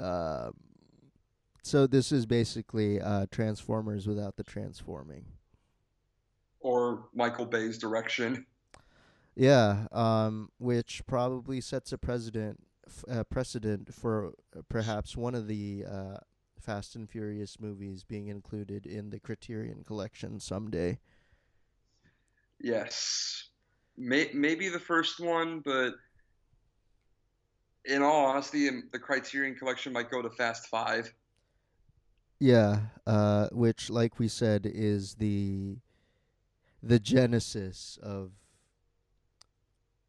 [0.00, 0.52] Um,
[1.62, 5.24] so this is basically uh, Transformers without the transforming.
[6.60, 8.46] Or Michael Bay's direction.
[9.36, 15.48] Yeah, um, which probably sets a precedent f- uh, precedent for uh, perhaps one of
[15.48, 16.16] the uh,
[16.60, 20.98] Fast and Furious movies being included in the Criterion Collection someday.
[22.60, 23.48] Yes,
[23.96, 25.94] May- maybe the first one, but
[27.84, 31.12] in all honesty, um, the Criterion Collection might go to Fast Five.
[32.38, 35.78] Yeah, uh, which, like we said, is the
[36.82, 38.32] the genesis of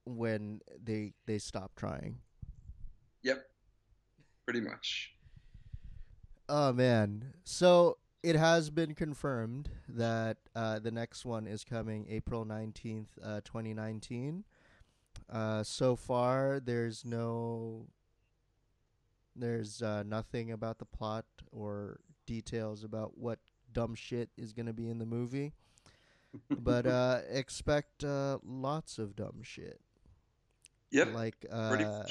[0.05, 2.19] when they they stop trying.
[3.23, 3.43] Yep,
[4.45, 5.13] pretty much.
[6.47, 12.45] Oh man, so it has been confirmed that uh, the next one is coming April
[12.45, 14.43] nineteenth, uh, twenty nineteen.
[15.29, 17.87] Uh, so far, there's no
[19.35, 23.39] There's uh, nothing about the plot or details about what
[23.73, 25.53] dumb shit is going to be in the movie.
[26.49, 29.79] but uh, expect uh, lots of dumb shit.
[30.95, 31.13] Yep.
[31.13, 32.03] Like uh,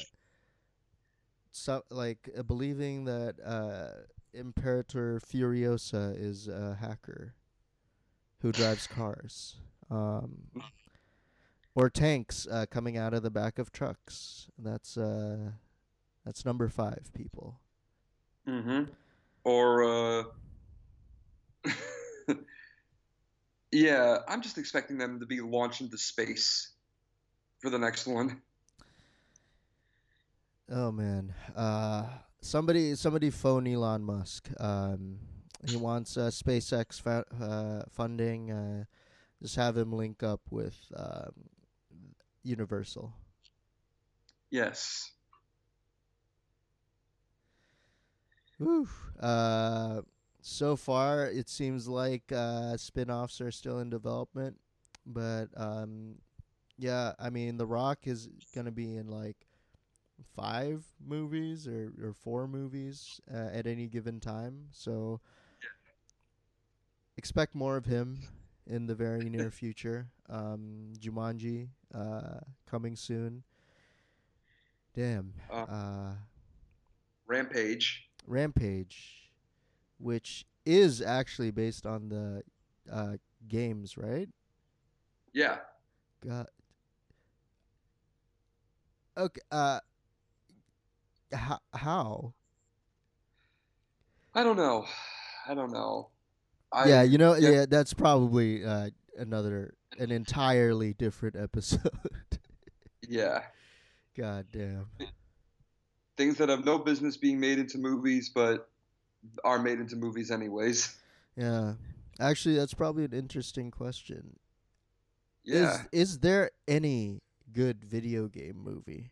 [1.53, 4.03] so, like uh, believing that uh,
[4.35, 7.35] Imperator Furiosa is a hacker
[8.43, 9.57] who drives cars,
[9.91, 10.51] um,
[11.75, 14.49] or tanks uh, coming out of the back of trucks.
[14.59, 15.53] That's uh,
[16.27, 17.11] that's number five.
[17.15, 17.61] People.
[18.47, 18.93] Mm-hmm.
[19.45, 20.25] Or, uh,
[23.73, 26.73] yeah, I'm just expecting them to be launched into space
[27.61, 28.43] for the next one.
[30.71, 32.07] Oh man, uh,
[32.41, 34.49] somebody somebody phone Elon Musk.
[34.59, 35.19] Um,
[35.67, 38.51] he wants uh, SpaceX fa- uh, funding.
[38.51, 38.85] Uh,
[39.43, 41.33] just have him link up with um,
[42.43, 43.13] Universal.
[44.51, 45.11] Yes.
[48.59, 48.89] Woo.
[49.21, 50.03] Uh,
[50.41, 54.57] so far, it seems like uh, spin-offs are still in development,
[55.05, 56.15] but um,
[56.79, 59.37] yeah, I mean, The Rock is gonna be in like
[60.35, 64.67] five movies or, or four movies uh, at any given time.
[64.73, 65.21] So
[67.17, 68.21] expect more of him
[68.67, 70.09] in the very near future.
[70.29, 73.43] Um, Jumanji uh, coming soon.
[74.95, 75.35] Damn.
[75.51, 75.55] Uh.
[75.55, 76.13] Uh,
[77.27, 78.09] Rampage.
[78.27, 79.31] Rampage,
[79.99, 82.43] which is actually based on the
[82.91, 83.17] uh,
[83.49, 84.29] games, right?
[85.33, 85.59] Yeah.
[86.25, 86.47] God.
[89.17, 89.41] Okay.
[89.51, 89.81] Uh.
[91.33, 91.61] How?
[91.73, 92.35] How?
[94.35, 94.87] I don't know.
[95.49, 96.09] I don't know.
[96.73, 97.51] I, yeah, you know, yeah.
[97.51, 101.91] yeah, that's probably uh, another, an entirely different episode.
[103.09, 103.43] Yeah.
[104.17, 104.87] God damn.
[106.17, 108.69] Things that have no business being made into movies, but
[109.45, 110.97] are made into movies anyways.
[111.37, 111.75] Yeah.
[112.21, 114.37] Actually, that's probably an interesting question.
[115.45, 115.83] Yeah.
[115.93, 117.21] Is is there any
[117.53, 119.11] good video game movie?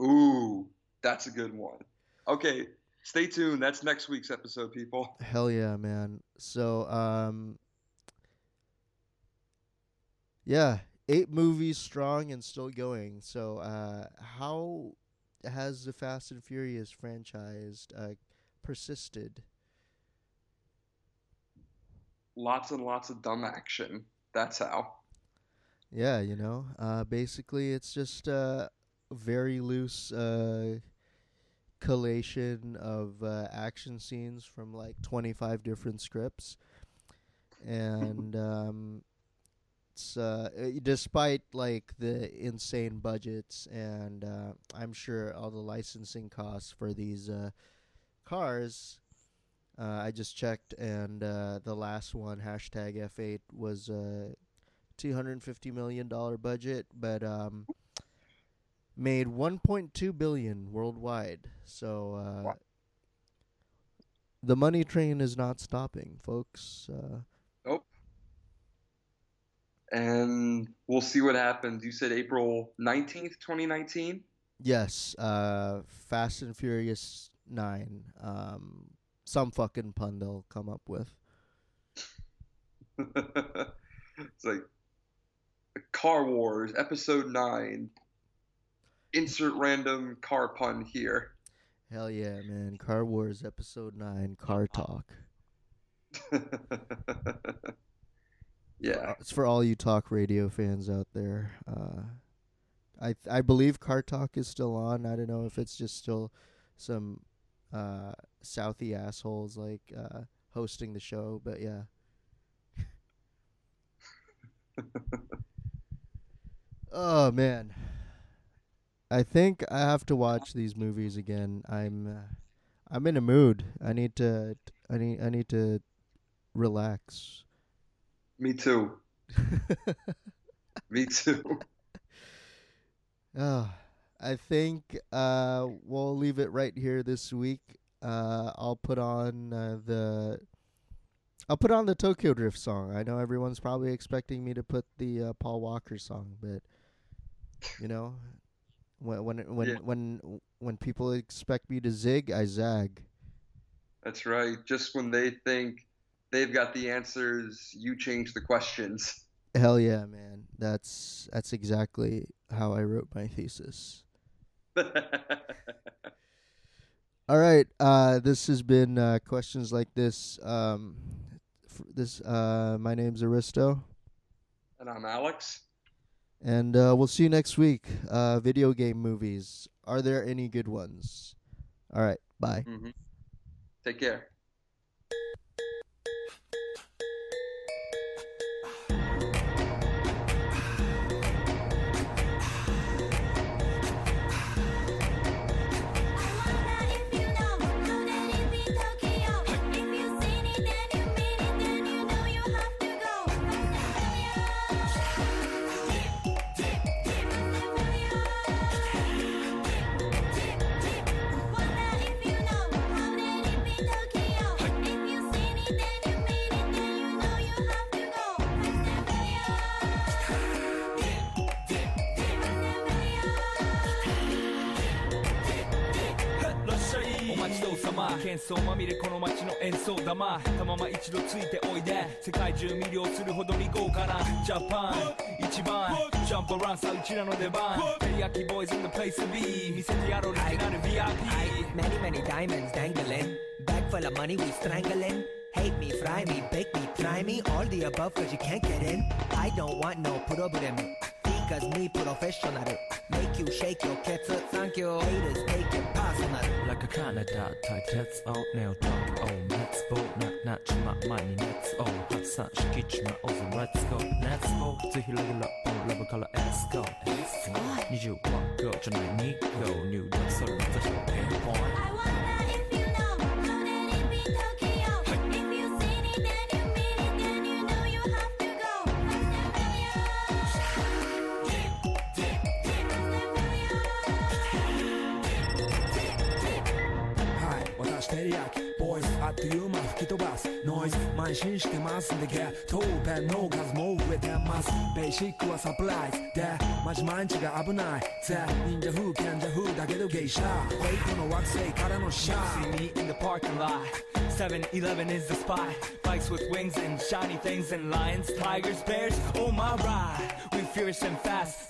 [0.00, 0.68] Ooh,
[1.02, 1.78] that's a good one.
[2.28, 2.66] Okay,
[3.02, 3.62] stay tuned.
[3.62, 5.16] That's next week's episode, people.
[5.20, 6.20] Hell yeah, man.
[6.38, 7.58] So, um,
[10.44, 10.78] yeah,
[11.08, 13.20] eight movies strong and still going.
[13.20, 14.92] So, uh, how
[15.44, 18.14] has the Fast and Furious franchise uh,
[18.62, 19.42] persisted?
[22.34, 24.04] Lots and lots of dumb action.
[24.34, 24.92] That's how.
[25.90, 28.68] Yeah, you know, uh, basically it's just a
[29.12, 30.78] very loose uh,
[31.80, 36.56] collation of uh, action scenes from like 25 different scripts.
[37.66, 39.02] And um,
[39.92, 46.28] it's uh, uh, despite like the insane budgets and uh, I'm sure all the licensing
[46.28, 47.50] costs for these uh,
[48.26, 48.98] cars.
[49.78, 54.34] Uh, I just checked, and uh, the last one, hashtag F8, was a
[54.98, 56.08] $250 million
[56.40, 57.66] budget, but um,
[58.96, 61.40] made 1.2 billion worldwide.
[61.64, 62.56] So uh, Wow.
[64.42, 66.88] the money train is not stopping, folks.
[66.92, 67.20] Uh,
[69.92, 71.84] And we'll see what happens.
[71.84, 74.24] You said April 19th, 2019?
[74.60, 78.02] yes, uh, Fast and Furious 9.
[78.20, 78.86] Um,
[79.24, 81.14] some fucking pun they'll come up with.
[82.98, 84.62] it's like
[85.92, 87.88] Car Wars, Episode 9.
[89.16, 91.30] Insert random car pun here.
[91.90, 92.76] Hell yeah, man.
[92.78, 95.06] Car Wars Episode 9, Car Talk.
[98.78, 99.14] yeah.
[99.18, 101.52] It's for all you talk radio fans out there.
[101.66, 102.02] Uh,
[103.00, 105.06] I th- I believe Car Talk is still on.
[105.06, 106.30] I don't know if it's just still
[106.76, 107.20] some
[107.72, 108.12] uh,
[108.44, 111.84] Southie assholes like uh, hosting the show, but yeah.
[116.92, 117.72] oh man,
[119.10, 121.62] I think I have to watch these movies again.
[121.68, 122.34] I'm uh,
[122.90, 123.64] I'm in a mood.
[123.84, 124.56] I need to
[124.90, 125.80] I need I need to
[126.54, 127.44] relax.
[128.38, 128.92] Me too.
[130.90, 131.42] Me too.
[133.38, 133.70] Oh,
[134.20, 137.60] I think uh, we'll leave it right here this week.
[138.02, 140.40] Uh, I'll put on uh, the
[141.48, 142.96] I'll put on the Tokyo Drift song.
[142.96, 146.62] I know everyone's probably expecting me to put the uh, Paul Walker song, but
[147.80, 148.14] you know,
[149.00, 149.76] when when when Yeah.
[149.82, 153.02] when when people expect me to zig, I zag.
[154.02, 154.56] That's right.
[154.64, 155.86] Just when they think
[156.30, 159.24] they've got the answers, you change the questions.
[159.54, 160.44] Hell yeah, man!
[160.58, 164.04] That's that's exactly how I wrote my thesis.
[167.28, 167.66] All right.
[167.80, 170.38] Uh, this has been uh, questions like this.
[170.42, 170.96] Um,
[171.68, 172.20] f- this.
[172.20, 173.82] Uh, my name's Aristo,
[174.78, 175.62] And I'm Alex.
[176.42, 177.86] And uh, we'll see you next week.
[178.08, 179.68] Uh, video game movies.
[179.84, 181.34] Are there any good ones?
[181.94, 182.18] All right.
[182.40, 182.66] Bye.
[182.66, 182.90] hmm
[183.84, 184.35] Take care.「
[228.26, 235.96] 喧騒まみれこの街の演奏玉」「たまま一度ついておいで」「世界中魅了するほどに豪華なジャパン一番」
[236.26, 241.06] 「ジャンプランさうちらの出番」「テリヤキボーイズ in the place to be」「見せてやろうリジナル VIP」
[241.76, 243.36] Many, many diamonds dangling.
[243.64, 245.22] Bag full of money, we strangling.
[245.54, 247.42] Hate me, fry me, bake me, try me.
[247.54, 249.04] All the above, cause you can't get in.
[249.36, 250.96] I don't want no problem.
[251.46, 252.64] because me professional
[253.10, 256.40] Make you shake your cats, thank you Haters take it personal.
[256.66, 259.96] Like a Canada tight that's out now Talk on, let's go
[260.44, 266.70] 낮지마 많이 let's go 합산시키지마 어서 let's go let's go 지힐러길러 on love color let's
[266.72, 266.82] go.
[267.06, 268.16] Let's go 니즈와
[268.58, 272.45] 거전의 니고 뉴 덕설을 다시 해본 I want that.
[289.45, 296.47] ボイスあっという間吹き飛ばすノイズ慢心してますんでゲットペンの数も増えてますベーシックはサプライズで
[296.85, 298.37] マジ毎日が危ないぜ
[298.67, 303.81] 忍者風賢者風だけど芸者フェイクの惑星からのシャ See ー me in the parking lot.
[304.37, 305.59] 7-Eleven is the spot.
[306.03, 309.13] Bikes with wings and shiny things and lions, tigers, bears.
[309.35, 310.35] Oh my ride.
[310.53, 311.69] We fierce and fast,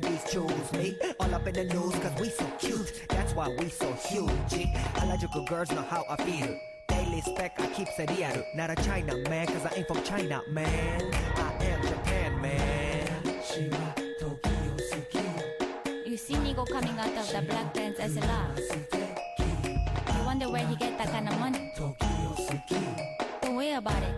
[0.00, 0.96] ladies choose me.
[1.18, 3.02] All up in the news, cause we so cute.
[3.08, 4.30] That's why we so huge.
[4.52, 4.66] Eh?
[5.02, 6.58] Allergical girls know how I feel.
[6.88, 8.44] Daily spec, I keep it.
[8.54, 11.14] Not a China man, cause I ain't from China, man.
[11.36, 13.08] I am Japan, man.
[16.06, 18.58] You see Nigo coming out of the black pants as a love.
[20.16, 21.72] You wonder where he get that kind of money.
[21.76, 24.17] Don't worry about it.